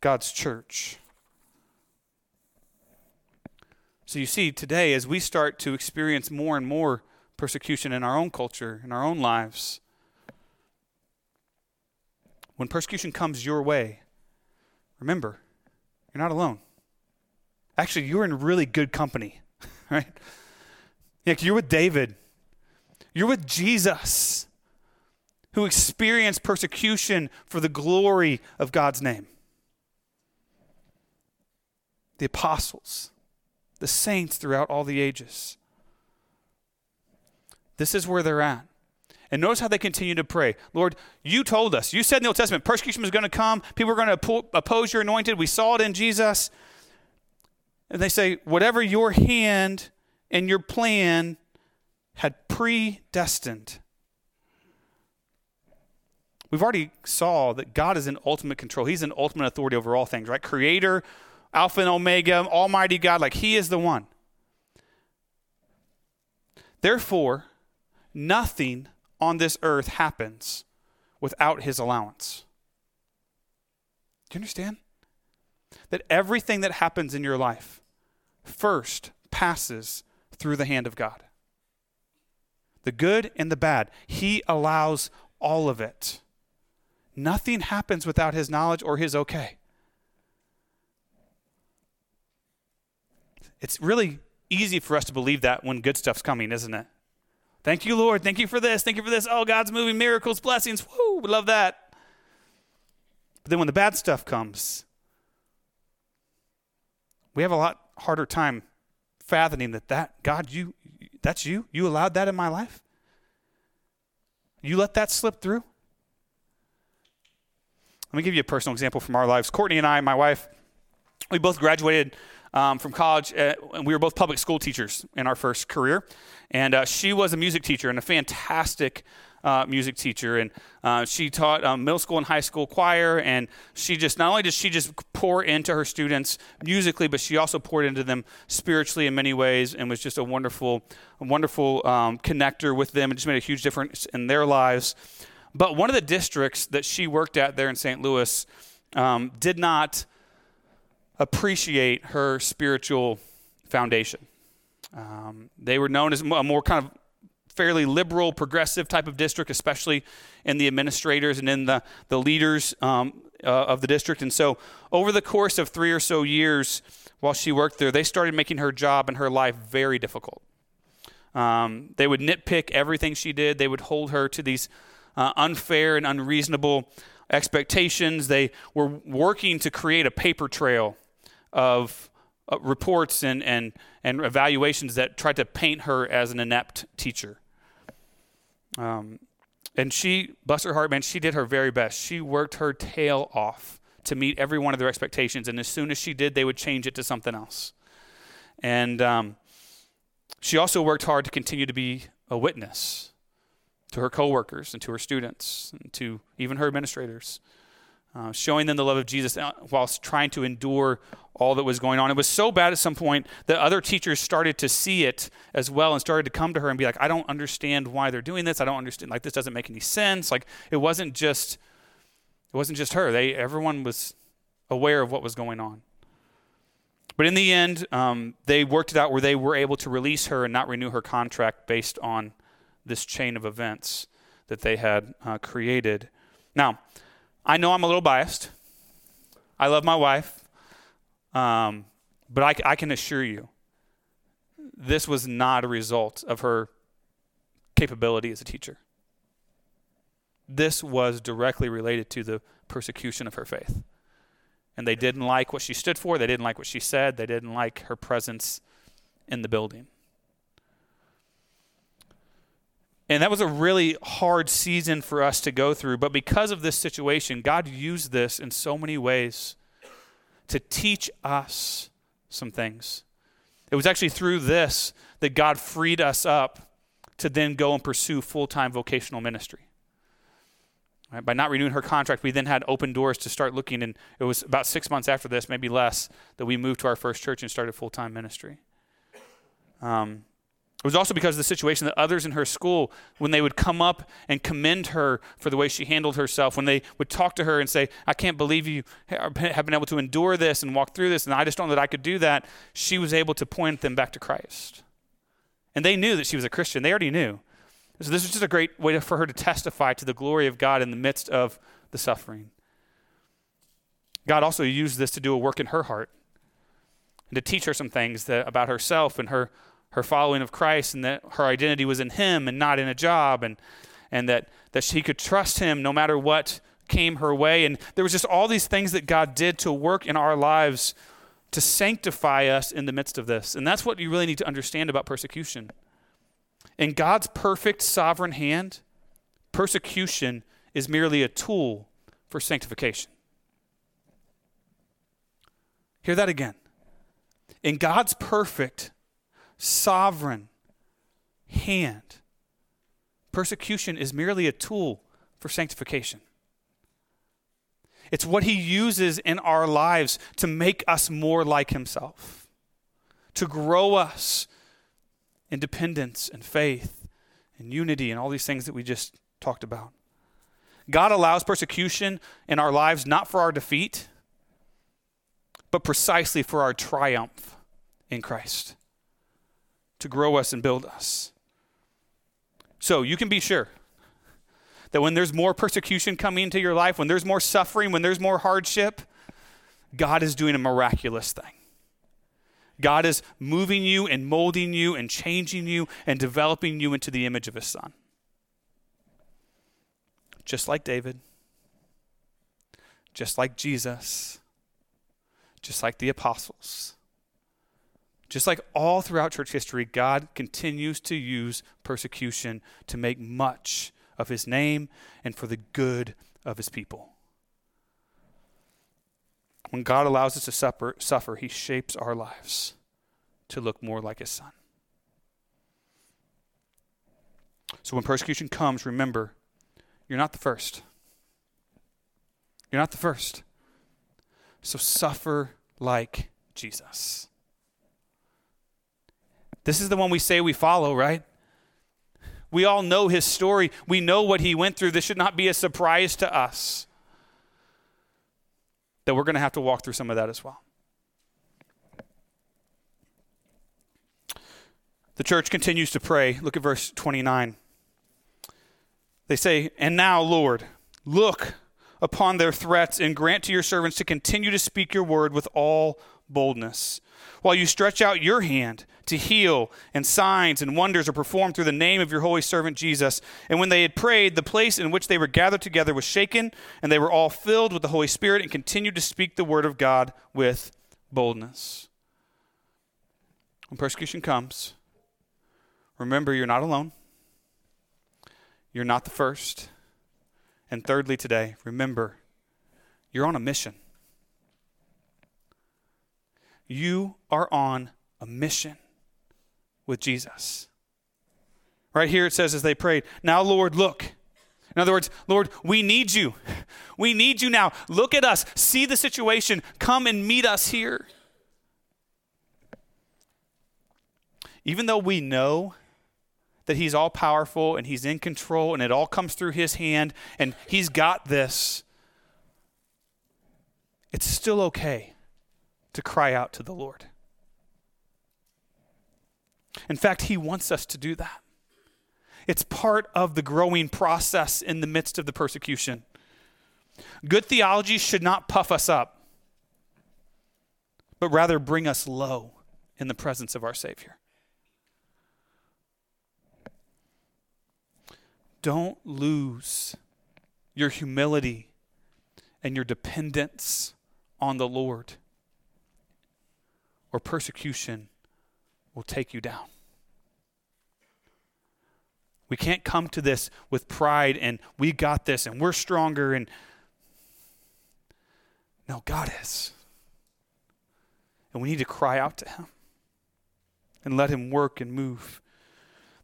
[0.00, 0.96] God's church.
[4.04, 7.04] So you see, today, as we start to experience more and more
[7.36, 9.78] persecution in our own culture, in our own lives,
[12.56, 14.00] when persecution comes your way,
[14.98, 15.38] remember,
[16.12, 16.58] you're not alone.
[17.78, 19.40] Actually, you're in really good company,
[19.88, 20.08] right?
[21.24, 22.16] Yeah, you're with David.
[23.14, 24.48] You're with Jesus
[25.54, 29.28] who experienced persecution for the glory of God's name.
[32.18, 33.10] The apostles,
[33.78, 35.56] the saints throughout all the ages.
[37.76, 38.66] This is where they're at.
[39.30, 40.54] And notice how they continue to pray.
[40.74, 43.62] Lord, you told us, you said in the Old Testament, persecution was going to come.
[43.74, 45.38] People were going to oppose your anointed.
[45.38, 46.50] We saw it in Jesus.
[47.90, 49.90] And they say, whatever your hand
[50.30, 51.36] and your plan
[52.14, 53.80] had predestined
[56.54, 58.86] We've already saw that God is in ultimate control.
[58.86, 60.40] He's in ultimate authority over all things, right?
[60.40, 61.02] Creator,
[61.52, 64.06] Alpha and Omega, Almighty God, like He is the one.
[66.80, 67.46] Therefore,
[68.14, 68.86] nothing
[69.20, 70.64] on this earth happens
[71.20, 72.44] without His allowance.
[74.30, 74.76] Do you understand?
[75.90, 77.80] That everything that happens in your life
[78.44, 81.23] first passes through the hand of God.
[82.84, 86.20] The good and the bad, He allows all of it.
[87.16, 89.56] Nothing happens without his knowledge or his okay.
[93.60, 94.18] It's really
[94.50, 96.86] easy for us to believe that when good stuff's coming, isn't it?
[97.62, 98.22] Thank you, Lord.
[98.22, 98.82] Thank you for this.
[98.82, 99.26] Thank you for this.
[99.30, 100.86] Oh, God's moving miracles, blessings.
[100.86, 101.94] Woo, we love that.
[103.42, 104.84] But then when the bad stuff comes,
[107.34, 108.64] we have a lot harder time
[109.20, 110.74] fathoming that that God you
[111.24, 111.64] That's you?
[111.72, 112.82] You allowed that in my life?
[114.60, 115.64] You let that slip through?
[118.12, 119.48] Let me give you a personal example from our lives.
[119.48, 120.46] Courtney and I, my wife,
[121.30, 122.14] we both graduated
[122.52, 126.04] um, from college, at, and we were both public school teachers in our first career.
[126.50, 129.02] And uh, she was a music teacher and a fantastic
[129.44, 130.50] uh, music teacher, and
[130.82, 133.20] uh, she taught um, middle school and high school choir.
[133.20, 137.36] And she just not only did she just pour into her students musically, but she
[137.36, 140.82] also poured into them spiritually in many ways, and was just a wonderful,
[141.20, 144.96] a wonderful um, connector with them, and just made a huge difference in their lives.
[145.54, 148.02] But one of the districts that she worked at there in St.
[148.02, 148.46] Louis
[148.96, 150.04] um, did not
[151.18, 153.20] appreciate her spiritual
[153.68, 154.26] foundation.
[154.96, 156.90] Um, they were known as a more kind of
[157.54, 160.04] fairly liberal, progressive type of district, especially
[160.44, 164.22] in the administrators and in the, the leaders um, uh, of the district.
[164.22, 164.58] And so,
[164.92, 166.82] over the course of three or so years
[167.20, 170.42] while she worked there, they started making her job and her life very difficult.
[171.34, 174.68] Um, they would nitpick everything she did, they would hold her to these
[175.16, 176.88] uh, unfair and unreasonable
[177.30, 178.28] expectations.
[178.28, 180.96] They were working to create a paper trail
[181.52, 182.10] of
[182.52, 187.38] uh, reports and, and, and evaluations that tried to paint her as an inept teacher.
[188.78, 189.18] Um,
[189.76, 192.00] and she, bless her heart, man, she did her very best.
[192.00, 195.48] She worked her tail off to meet every one of their expectations.
[195.48, 197.72] And as soon as she did, they would change it to something else.
[198.62, 199.36] And um,
[200.40, 203.12] she also worked hard to continue to be a witness
[203.92, 207.40] to her coworkers and to her students and to even her administrators,
[208.14, 211.00] uh, showing them the love of Jesus uh, whilst trying to endure
[211.34, 212.10] all that was going on.
[212.10, 215.70] It was so bad at some point that other teachers started to see it as
[215.70, 218.22] well and started to come to her and be like, I don't understand why they're
[218.22, 218.60] doing this.
[218.60, 219.10] I don't understand.
[219.10, 220.30] Like, this doesn't make any sense.
[220.30, 221.54] Like, it wasn't just,
[222.52, 223.10] it wasn't just her.
[223.10, 224.14] They, everyone was
[224.70, 225.82] aware of what was going on.
[227.16, 230.26] But in the end, um, they worked it out where they were able to release
[230.26, 232.32] her and not renew her contract based on
[232.86, 234.06] this chain of events
[234.48, 236.08] that they had uh, created.
[236.54, 236.78] Now,
[237.44, 238.50] I know I'm a little biased.
[239.58, 240.44] I love my wife.
[241.34, 241.86] Um,
[242.30, 243.48] but I, I can assure you,
[244.76, 246.68] this was not a result of her
[247.76, 248.78] capability as a teacher.
[250.48, 253.82] This was directly related to the persecution of her faith.
[254.76, 257.26] And they didn't like what she stood for, they didn't like what she said, they
[257.26, 258.60] didn't like her presence
[259.28, 259.86] in the building.
[263.08, 265.98] And that was a really hard season for us to go through.
[265.98, 269.56] But because of this situation, God used this in so many ways
[270.48, 271.90] to teach us
[272.28, 273.04] some things.
[273.70, 276.72] It was actually through this that God freed us up
[277.18, 279.68] to then go and pursue full time vocational ministry.
[281.12, 281.24] Right?
[281.24, 283.82] By not renewing her contract, we then had open doors to start looking.
[283.82, 286.96] And it was about six months after this, maybe less, that we moved to our
[286.96, 288.58] first church and started full time ministry.
[289.80, 290.24] Um,
[290.84, 293.56] it was also because of the situation that others in her school, when they would
[293.56, 297.34] come up and commend her for the way she handled herself, when they would talk
[297.36, 300.74] to her and say, I can't believe you have been able to endure this and
[300.74, 302.44] walk through this, and I just don't know that I could do that,
[302.74, 304.82] she was able to point them back to Christ.
[305.74, 306.82] And they knew that she was a Christian.
[306.82, 307.40] They already knew.
[308.02, 310.58] So this was just a great way for her to testify to the glory of
[310.58, 311.58] God in the midst of
[311.92, 312.50] the suffering.
[314.28, 316.10] God also used this to do a work in her heart
[317.30, 319.50] and to teach her some things that, about herself and her
[319.94, 322.94] her following of Christ and that her identity was in him and not in a
[322.94, 323.56] job and
[324.10, 328.04] and that that she could trust him no matter what came her way and there
[328.04, 330.94] was just all these things that God did to work in our lives
[331.54, 333.54] to sanctify us in the midst of this.
[333.54, 335.70] And that's what you really need to understand about persecution.
[336.76, 338.80] In God's perfect sovereign hand,
[339.52, 340.42] persecution
[340.74, 341.88] is merely a tool
[342.28, 343.12] for sanctification.
[346.02, 346.54] Hear that again.
[347.62, 348.90] In God's perfect
[349.58, 350.48] sovereign
[351.48, 352.16] hand.
[353.32, 355.02] Persecution is merely a tool
[355.38, 356.20] for sanctification.
[358.10, 362.46] It's what he uses in our lives to make us more like himself,
[363.34, 364.46] to grow us
[365.50, 367.08] in dependence and faith
[367.58, 369.90] and unity and all these things that we just talked about.
[370.90, 374.08] God allows persecution in our lives not for our defeat,
[375.70, 377.56] but precisely for our triumph
[378.10, 378.76] in Christ
[380.04, 381.32] to grow us and build us.
[382.78, 383.68] So you can be sure
[384.90, 388.20] that when there's more persecution coming into your life, when there's more suffering, when there's
[388.20, 389.00] more hardship,
[389.96, 391.54] God is doing a miraculous thing.
[392.82, 397.24] God is moving you and molding you and changing you and developing you into the
[397.24, 397.94] image of His Son.
[400.44, 401.18] Just like David,
[403.14, 404.38] just like Jesus,
[405.62, 406.93] just like the apostles
[408.34, 414.26] Just like all throughout church history, God continues to use persecution to make much of
[414.26, 414.88] his name
[415.22, 417.10] and for the good of his people.
[419.70, 422.74] When God allows us to suffer, suffer, he shapes our lives
[423.50, 424.50] to look more like his son.
[427.84, 429.34] So when persecution comes, remember,
[430.08, 430.82] you're not the first.
[432.72, 433.44] You're not the first.
[434.60, 437.28] So suffer like Jesus.
[439.64, 441.22] This is the one we say we follow, right?
[442.50, 443.72] We all know his story.
[443.88, 444.92] We know what he went through.
[444.92, 446.86] This should not be a surprise to us
[449.06, 450.60] that we're going to have to walk through some of that as well.
[455.16, 456.38] The church continues to pray.
[456.42, 457.56] Look at verse 29.
[459.28, 460.64] They say, And now, Lord,
[461.04, 461.54] look
[462.02, 465.48] upon their threats and grant to your servants to continue to speak your word with
[465.54, 467.00] all boldness.
[467.42, 471.64] While you stretch out your hand to heal, and signs and wonders are performed through
[471.64, 473.20] the name of your holy servant Jesus.
[473.48, 476.52] And when they had prayed, the place in which they were gathered together was shaken,
[476.82, 479.66] and they were all filled with the Holy Spirit and continued to speak the word
[479.66, 480.72] of God with
[481.12, 481.88] boldness.
[483.68, 484.74] When persecution comes,
[485.98, 486.92] remember you're not alone.
[488.72, 489.68] You're not the first.
[490.70, 492.16] And thirdly, today, remember
[493.12, 493.74] you're on a mission.
[496.66, 498.76] You are on a mission
[499.86, 500.68] with Jesus.
[501.92, 504.12] Right here it says as they prayed, Now, Lord, look.
[504.74, 506.34] In other words, Lord, we need you.
[506.96, 507.72] We need you now.
[507.88, 508.46] Look at us.
[508.54, 509.64] See the situation.
[509.80, 511.08] Come and meet us here.
[514.64, 515.74] Even though we know
[516.66, 520.14] that He's all powerful and He's in control and it all comes through His hand
[520.38, 521.82] and He's got this,
[524.12, 525.13] it's still okay
[525.94, 527.06] to cry out to the Lord.
[529.88, 531.40] In fact, He wants us to do that.
[532.46, 536.02] It's part of the growing process in the midst of the persecution.
[537.26, 539.22] Good theology should not puff us up,
[541.18, 542.52] but rather bring us low
[542.98, 544.18] in the presence of our Savior.
[548.62, 549.96] Don't lose
[550.74, 551.68] your humility
[552.62, 553.94] and your dependence
[554.40, 555.14] on the Lord,
[557.14, 558.08] or persecution
[558.92, 559.66] will take you down.
[562.48, 566.50] We can't come to this with pride and we got this and we're stronger and
[568.88, 569.70] no, God is.
[571.52, 572.66] And we need to cry out to him
[574.04, 575.40] and let him work and move.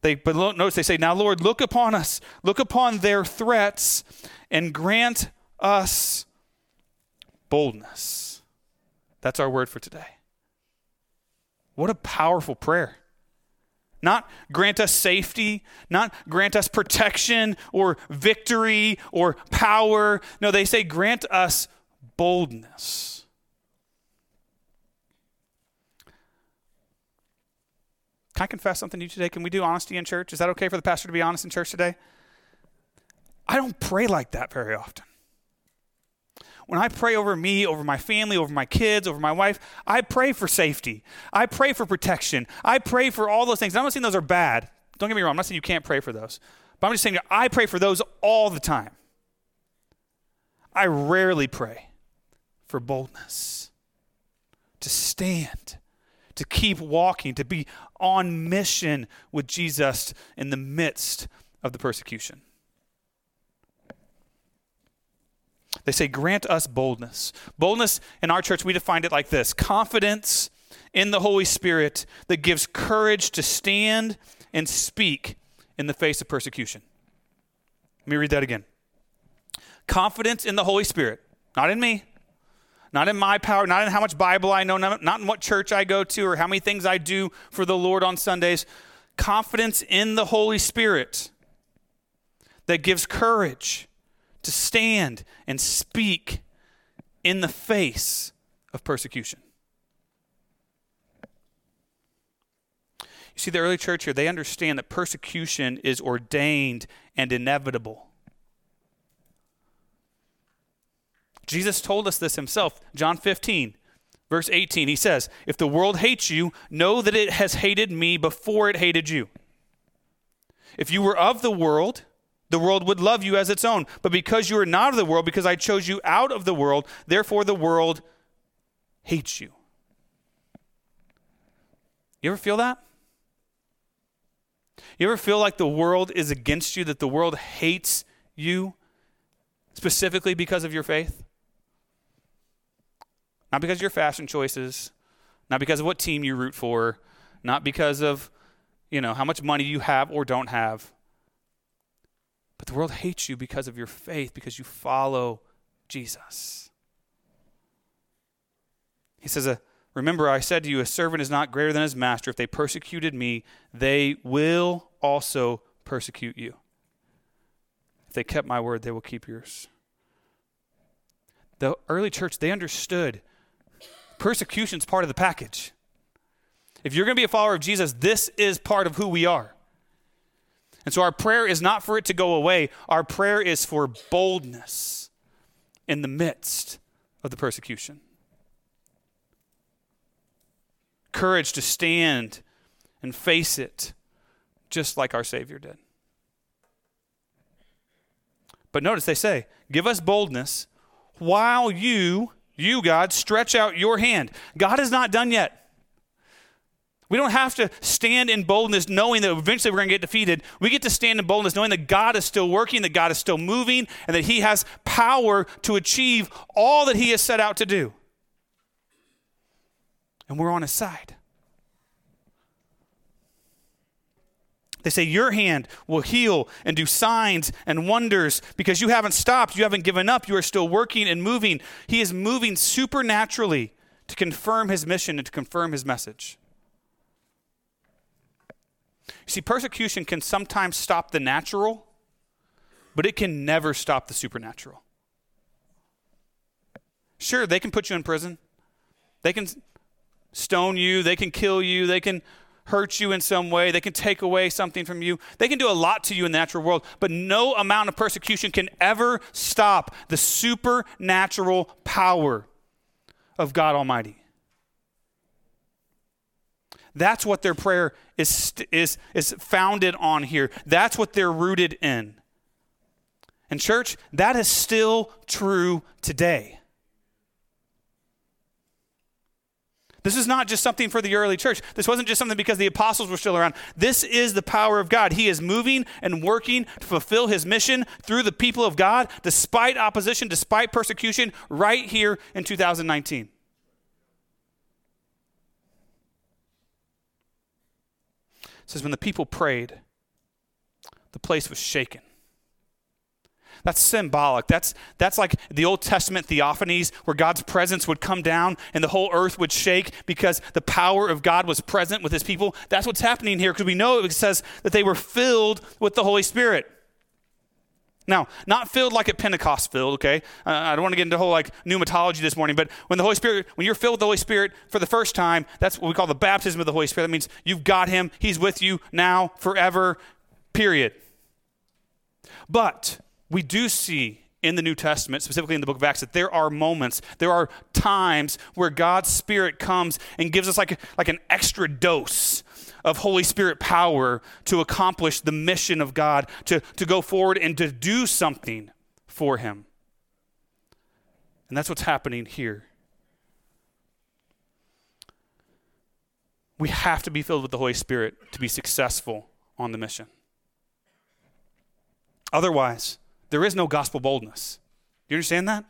[0.02, 4.02] They but notice they say, Now Lord, look upon us, look upon their threats,
[4.50, 6.26] and grant us
[7.48, 8.42] boldness.
[9.20, 10.16] That's our word for today.
[11.80, 12.96] What a powerful prayer.
[14.02, 20.20] Not grant us safety, not grant us protection or victory or power.
[20.42, 21.68] No, they say grant us
[22.18, 23.24] boldness.
[28.34, 29.30] Can I confess something to you today?
[29.30, 30.34] Can we do honesty in church?
[30.34, 31.94] Is that okay for the pastor to be honest in church today?
[33.48, 35.04] I don't pray like that very often
[36.70, 40.02] when I pray over me, over my family, over my kids, over my wife, I
[40.02, 41.02] pray for safety.
[41.32, 42.46] I pray for protection.
[42.64, 43.74] I pray for all those things.
[43.74, 44.70] I'm not saying those are bad.
[44.96, 45.30] Don't get me wrong.
[45.30, 46.38] I'm not saying you can't pray for those.
[46.78, 48.90] But I'm just saying I pray for those all the time.
[50.72, 51.88] I rarely pray
[52.68, 53.72] for boldness,
[54.78, 55.78] to stand,
[56.36, 57.66] to keep walking, to be
[57.98, 61.26] on mission with Jesus in the midst
[61.64, 62.42] of the persecution.
[65.90, 67.32] They say, Grant us boldness.
[67.58, 70.48] Boldness in our church, we defined it like this confidence
[70.94, 74.16] in the Holy Spirit that gives courage to stand
[74.52, 75.34] and speak
[75.76, 76.82] in the face of persecution.
[78.02, 78.62] Let me read that again.
[79.88, 81.22] Confidence in the Holy Spirit,
[81.56, 82.04] not in me,
[82.92, 85.72] not in my power, not in how much Bible I know, not in what church
[85.72, 88.64] I go to or how many things I do for the Lord on Sundays.
[89.16, 91.32] Confidence in the Holy Spirit
[92.66, 93.88] that gives courage
[94.42, 96.40] to stand and speak
[97.22, 98.32] in the face
[98.72, 99.40] of persecution.
[103.34, 106.86] You see, the early church here, they understand that persecution is ordained
[107.16, 108.06] and inevitable.
[111.46, 113.76] Jesus told us this himself, John 15,
[114.28, 114.88] verse 18.
[114.88, 118.76] He says, If the world hates you, know that it has hated me before it
[118.76, 119.28] hated you.
[120.78, 122.04] If you were of the world,
[122.50, 123.86] the world would love you as its own.
[124.02, 126.54] But because you are not of the world, because I chose you out of the
[126.54, 128.02] world, therefore the world
[129.02, 129.52] hates you.
[132.22, 132.78] You ever feel that?
[134.98, 138.74] You ever feel like the world is against you, that the world hates you
[139.72, 141.22] specifically because of your faith?
[143.52, 144.92] Not because of your fashion choices,
[145.48, 146.98] not because of what team you root for,
[147.42, 148.30] not because of,
[148.90, 150.92] you know, how much money you have or don't have.
[152.60, 155.40] But the world hates you because of your faith, because you follow
[155.88, 156.68] Jesus.
[159.18, 159.56] He says, uh,
[159.94, 162.28] Remember, I said to you, a servant is not greater than his master.
[162.28, 166.52] If they persecuted me, they will also persecute you.
[168.08, 169.68] If they kept my word, they will keep yours.
[171.60, 173.22] The early church, they understood
[174.18, 175.72] persecution is part of the package.
[176.84, 179.24] If you're going to be a follower of Jesus, this is part of who we
[179.24, 179.54] are.
[180.84, 183.88] And so our prayer is not for it to go away, our prayer is for
[184.10, 185.10] boldness
[185.86, 186.78] in the midst
[187.22, 188.00] of the persecution.
[191.12, 192.40] Courage to stand
[193.02, 193.92] and face it
[194.70, 195.76] just like our Savior did.
[198.72, 200.66] But notice they say, Give us boldness
[201.18, 204.30] while you you, God, stretch out your hand.
[204.56, 205.69] God is not done yet.
[207.10, 210.44] We don't have to stand in boldness knowing that eventually we're going to get defeated.
[210.60, 213.18] We get to stand in boldness knowing that God is still working, that God is
[213.18, 217.56] still moving, and that He has power to achieve all that He has set out
[217.58, 217.92] to do.
[220.28, 221.16] And we're on His side.
[224.84, 229.56] They say, Your hand will heal and do signs and wonders because you haven't stopped.
[229.56, 230.28] You haven't given up.
[230.28, 231.60] You are still working and moving.
[231.88, 233.74] He is moving supernaturally
[234.06, 236.38] to confirm his mission and to confirm his message.
[239.30, 241.86] See, persecution can sometimes stop the natural,
[242.96, 244.82] but it can never stop the supernatural.
[247.16, 248.38] Sure, they can put you in prison,
[249.22, 249.46] they can
[250.32, 252.22] stone you, they can kill you, they can
[252.64, 255.70] hurt you in some way, they can take away something from you, they can do
[255.70, 259.20] a lot to you in the natural world, but no amount of persecution can ever
[259.30, 262.48] stop the supernatural power
[263.38, 264.19] of God Almighty.
[266.94, 270.50] That's what their prayer is, is, is founded on here.
[270.66, 272.14] That's what they're rooted in.
[273.50, 276.60] And, church, that is still true today.
[280.02, 281.60] This is not just something for the early church.
[281.74, 283.54] This wasn't just something because the apostles were still around.
[283.76, 285.12] This is the power of God.
[285.12, 289.76] He is moving and working to fulfill his mission through the people of God, despite
[289.76, 293.28] opposition, despite persecution, right here in 2019.
[298.70, 299.80] Says, when the people prayed,
[301.12, 302.00] the place was shaken.
[303.64, 304.46] That's symbolic.
[304.46, 308.88] That's, that's like the Old Testament theophanies where God's presence would come down and the
[308.88, 312.54] whole earth would shake because the power of God was present with his people.
[312.68, 316.04] That's what's happening here because we know it says that they were filled with the
[316.04, 316.70] Holy Spirit.
[318.06, 320.22] Now, not filled like at Pentecost filled, okay?
[320.44, 323.02] Uh, I don't want to get into whole like pneumatology this morning, but when the
[323.02, 325.88] Holy Spirit, when you're filled with the Holy Spirit for the first time, that's what
[325.88, 327.06] we call the baptism of the Holy Spirit.
[327.06, 329.98] That means you've got Him, He's with you now, forever,
[330.52, 330.94] period.
[332.48, 336.12] But we do see in the New Testament, specifically in the book of Acts, that
[336.12, 341.08] there are moments, there are times where God's Spirit comes and gives us like, like
[341.08, 342.42] an extra dose
[342.84, 347.56] of Holy Spirit power to accomplish the mission of God, to, to go forward and
[347.58, 348.70] to do something
[349.06, 349.66] for Him.
[351.48, 352.64] And that's what's happening here.
[356.58, 359.28] We have to be filled with the Holy Spirit to be successful
[359.58, 360.06] on the mission.
[362.32, 362.98] Otherwise,
[363.30, 364.58] there is no gospel boldness.
[365.08, 365.64] Do you understand that?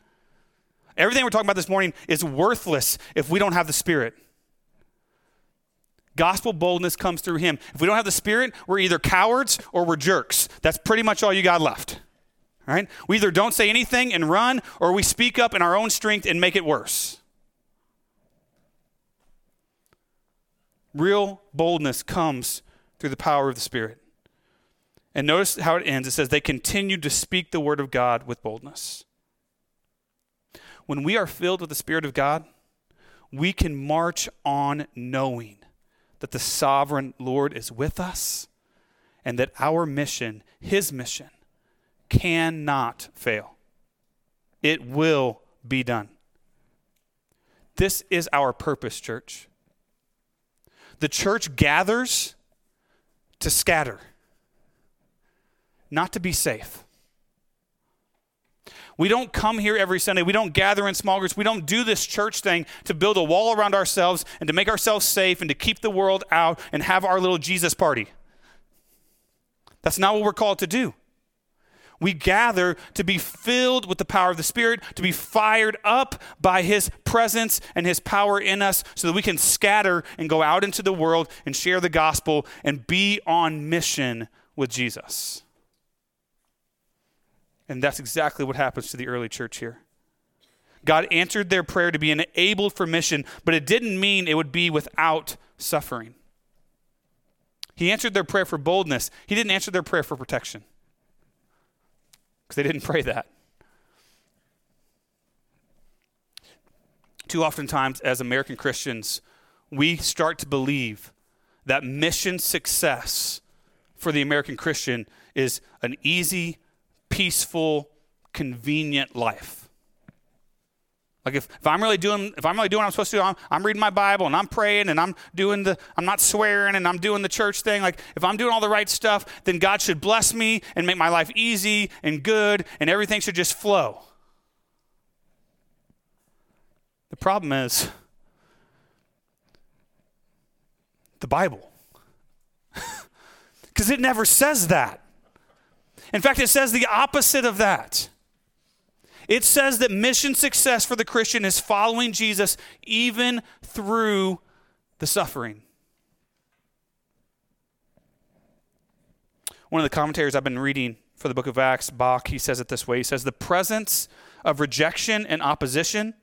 [0.96, 4.14] Everything we're talking about this morning is worthless if we don't have the Spirit.
[6.20, 7.58] Gospel boldness comes through Him.
[7.74, 10.50] If we don't have the Spirit, we're either cowards or we're jerks.
[10.60, 12.02] That's pretty much all you got left.
[12.68, 12.90] All right?
[13.08, 16.26] We either don't say anything and run, or we speak up in our own strength
[16.26, 17.22] and make it worse.
[20.92, 22.60] Real boldness comes
[22.98, 23.96] through the power of the Spirit.
[25.14, 26.06] And notice how it ends.
[26.06, 29.06] It says, They continued to speak the word of God with boldness.
[30.84, 32.44] When we are filled with the Spirit of God,
[33.32, 35.59] we can march on knowing
[36.20, 38.48] that the sovereign Lord is with us
[39.24, 41.30] and that our mission, His mission,
[42.08, 43.56] cannot fail.
[44.62, 46.08] It will be done.
[47.76, 49.48] This is our purpose, church.
[50.98, 52.34] The church gathers
[53.38, 54.00] to scatter
[55.90, 56.84] not to be safe.
[59.00, 60.20] We don't come here every Sunday.
[60.20, 61.34] We don't gather in small groups.
[61.34, 64.68] We don't do this church thing to build a wall around ourselves and to make
[64.68, 68.08] ourselves safe and to keep the world out and have our little Jesus party.
[69.80, 70.92] That's not what we're called to do.
[71.98, 76.22] We gather to be filled with the power of the Spirit, to be fired up
[76.38, 80.42] by His presence and His power in us, so that we can scatter and go
[80.42, 85.42] out into the world and share the gospel and be on mission with Jesus.
[87.70, 89.78] And that's exactly what happens to the early church here.
[90.84, 94.50] God answered their prayer to be enabled for mission, but it didn't mean it would
[94.50, 96.16] be without suffering.
[97.76, 100.64] He answered their prayer for boldness, He didn't answer their prayer for protection
[102.42, 103.26] because they didn't pray that.
[107.28, 109.20] Too often times, as American Christians,
[109.70, 111.12] we start to believe
[111.66, 113.40] that mission success
[113.94, 115.06] for the American Christian
[115.36, 116.58] is an easy,
[117.10, 117.90] peaceful,
[118.32, 119.68] convenient life.
[121.24, 123.22] Like if, if I'm really doing if I'm really doing what I'm supposed to do,
[123.22, 126.76] I'm, I'm reading my Bible and I'm praying and I'm doing the I'm not swearing
[126.76, 127.82] and I'm doing the church thing.
[127.82, 130.96] Like if I'm doing all the right stuff, then God should bless me and make
[130.96, 134.00] my life easy and good and everything should just flow.
[137.10, 137.90] The problem is
[141.20, 141.70] the Bible.
[143.68, 145.02] Because it never says that.
[146.12, 148.08] In fact, it says the opposite of that.
[149.28, 154.40] It says that mission success for the Christian is following Jesus even through
[154.98, 155.62] the suffering.
[159.68, 162.58] One of the commentators I've been reading for the book of Acts, Bock, he says
[162.58, 162.96] it this way.
[162.96, 164.08] He says, The presence
[164.44, 166.14] of rejection and opposition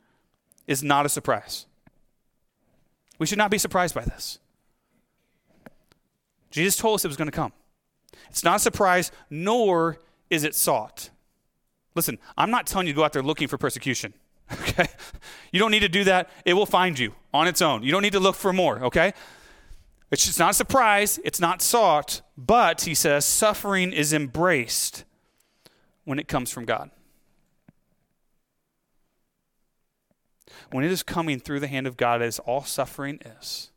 [0.67, 1.65] is not a surprise.
[3.19, 4.39] We should not be surprised by this.
[6.51, 7.53] Jesus told us it was going to come.
[8.29, 9.99] It's not a surprise, nor
[10.29, 11.09] is it sought.
[11.95, 14.13] Listen, I'm not telling you to go out there looking for persecution.
[14.61, 14.87] Okay?
[15.51, 16.29] You don't need to do that.
[16.45, 17.83] It will find you on its own.
[17.83, 19.13] You don't need to look for more, okay?
[20.09, 25.03] It's just not a surprise, it's not sought, but he says suffering is embraced
[26.05, 26.91] when it comes from God.
[30.71, 33.71] When it is coming through the hand of God, as all suffering is,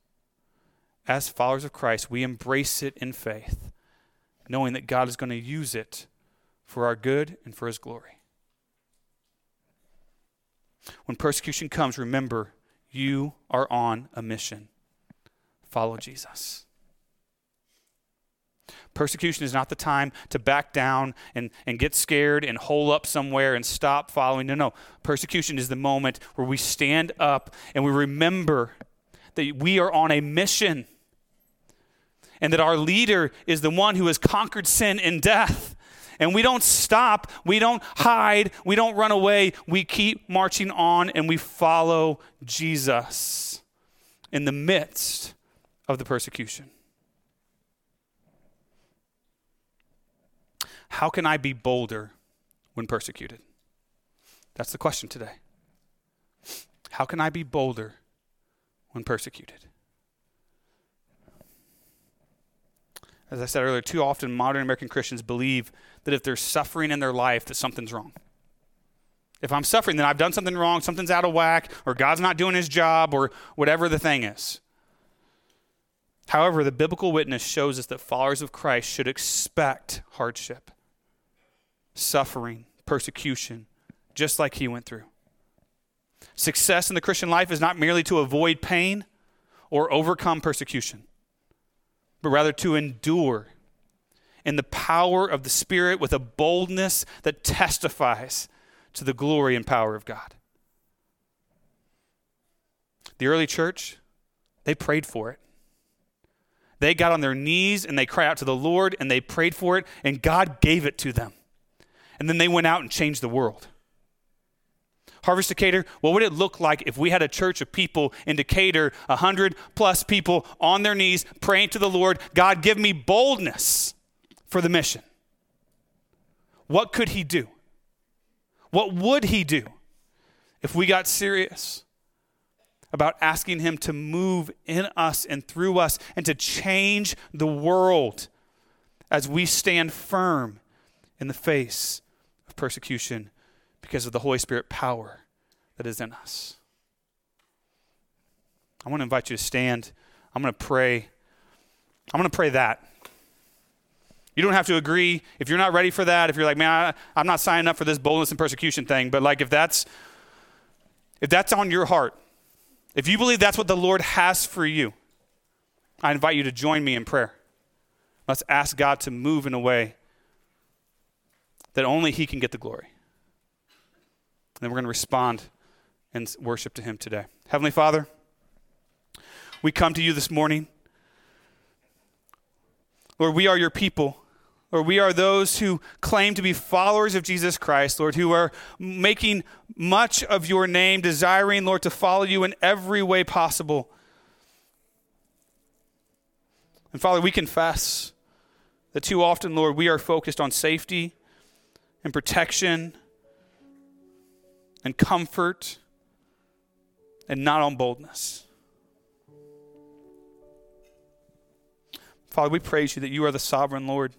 [1.09, 3.71] as followers of Christ, we embrace it in faith
[4.51, 6.09] knowing that God is going to use it
[6.67, 8.19] for our good and for his glory.
[11.05, 12.55] When persecution comes, remember
[12.91, 14.69] you are on a mission.
[15.69, 16.67] Follow Jesus.
[18.93, 23.07] Persecution is not the time to back down and, and get scared and hole up
[23.07, 24.49] somewhere and stop following.
[24.49, 24.73] No, no.
[25.05, 28.73] Persecution is the moment where we stand up and we remember
[29.37, 30.87] that we are on a mission
[32.41, 35.77] and that our leader is the one who has conquered sin and death.
[36.19, 39.55] And we don't stop, we don't hide, we don't run away.
[39.67, 43.63] We keep marching on and we follow Jesus
[44.31, 45.35] in the midst
[45.89, 46.71] of the persecution.
[50.91, 52.13] How can I be bolder
[52.75, 53.41] when persecuted?
[54.55, 55.37] That's the question today.
[56.91, 57.95] How can I be bolder
[58.91, 59.70] when persecuted?
[63.31, 65.71] As I said earlier, too often modern American Christians believe
[66.05, 68.13] that if there's suffering in their life, that something's wrong.
[69.41, 72.37] If I'm suffering, then I've done something wrong, something's out of whack, or God's not
[72.37, 74.61] doing his job, or whatever the thing is.
[76.29, 80.71] However, the biblical witness shows us that followers of Christ should expect hardship,
[81.95, 83.67] suffering, persecution,
[84.15, 85.05] just like he went through.
[86.35, 89.07] Success in the Christian life is not merely to avoid pain
[89.71, 91.05] or overcome persecution
[92.23, 93.49] but rather to endure
[94.45, 98.49] in the power of the Spirit with a boldness that testifies
[98.95, 100.35] to the glory and power of God.
[103.19, 103.99] The early church,
[104.65, 105.39] they prayed for it.
[106.79, 109.55] They got on their knees and they cried out to the Lord and they prayed
[109.55, 111.35] for it, and God gave it to them.
[112.19, 113.69] And then they went out and changed the world.
[115.25, 118.37] Harvest Decatur, what would it look like if we had a church of people in
[118.37, 123.95] Decatur, 100 plus people on their knees praying to the Lord, God, give me boldness
[124.47, 125.03] for the mission?
[126.67, 127.49] What could He do?
[128.71, 129.65] What would He do
[130.63, 131.85] if we got serious
[132.93, 138.29] about asking Him to move in us and through us and to change the world
[139.11, 140.61] as we stand firm
[141.19, 142.01] in the face
[142.49, 143.31] of persecution
[143.81, 145.21] because of the Holy Spirit power
[145.77, 146.57] that is in us.
[148.85, 149.93] I want to invite you to stand.
[150.35, 151.09] I'm going to pray.
[152.13, 152.85] I'm going to pray that.
[154.37, 155.23] You don't have to agree.
[155.39, 157.77] If you're not ready for that, if you're like, man, I, I'm not signing up
[157.77, 159.85] for this boldness and persecution thing, but like if that's
[161.21, 162.15] if that's on your heart,
[162.95, 164.95] if you believe that's what the Lord has for you,
[166.03, 167.35] I invite you to join me in prayer.
[168.27, 169.97] Let's ask God to move in a way
[171.75, 172.90] that only He can get the glory.
[174.61, 175.45] And then we're going to respond
[176.13, 177.25] and worship to Him today.
[177.49, 178.07] Heavenly Father,
[179.63, 180.67] we come to you this morning.
[183.19, 184.23] Lord, we are your people.
[184.71, 188.53] Lord, we are those who claim to be followers of Jesus Christ, Lord, who are
[188.79, 189.45] making
[189.77, 193.89] much of your name, desiring, Lord, to follow you in every way possible.
[196.93, 198.13] And Father, we confess
[198.93, 201.15] that too often, Lord, we are focused on safety
[202.05, 202.93] and protection
[204.85, 205.79] and comfort
[207.29, 208.45] and not on boldness.
[212.31, 214.15] Father, we praise you that you are the sovereign Lord.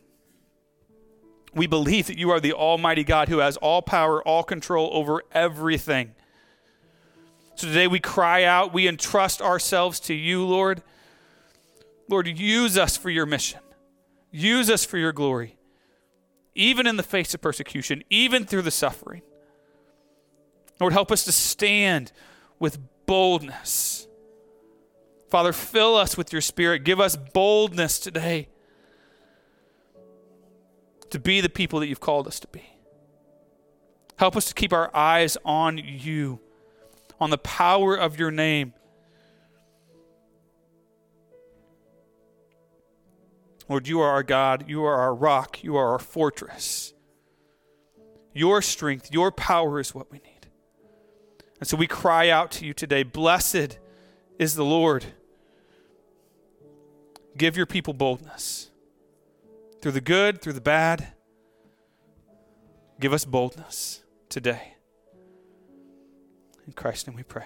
[1.53, 5.23] We believe that you are the Almighty God who has all power, all control over
[5.31, 6.13] everything.
[7.55, 10.81] So today we cry out, we entrust ourselves to you, Lord.
[12.07, 13.59] Lord, use us for your mission,
[14.31, 15.57] use us for your glory,
[16.55, 19.21] even in the face of persecution, even through the suffering.
[20.81, 22.11] Lord, help us to stand
[22.57, 24.07] with boldness.
[25.29, 26.83] Father, fill us with your spirit.
[26.83, 28.49] Give us boldness today
[31.11, 32.63] to be the people that you've called us to be.
[34.17, 36.39] Help us to keep our eyes on you,
[37.19, 38.73] on the power of your name.
[43.69, 44.65] Lord, you are our God.
[44.67, 45.63] You are our rock.
[45.63, 46.93] You are our fortress.
[48.33, 50.30] Your strength, your power is what we need.
[51.61, 53.77] And so we cry out to you today Blessed
[54.39, 55.05] is the Lord.
[57.37, 58.71] Give your people boldness
[59.81, 61.13] through the good, through the bad.
[62.99, 64.73] Give us boldness today.
[66.65, 67.45] In Christ's name we pray.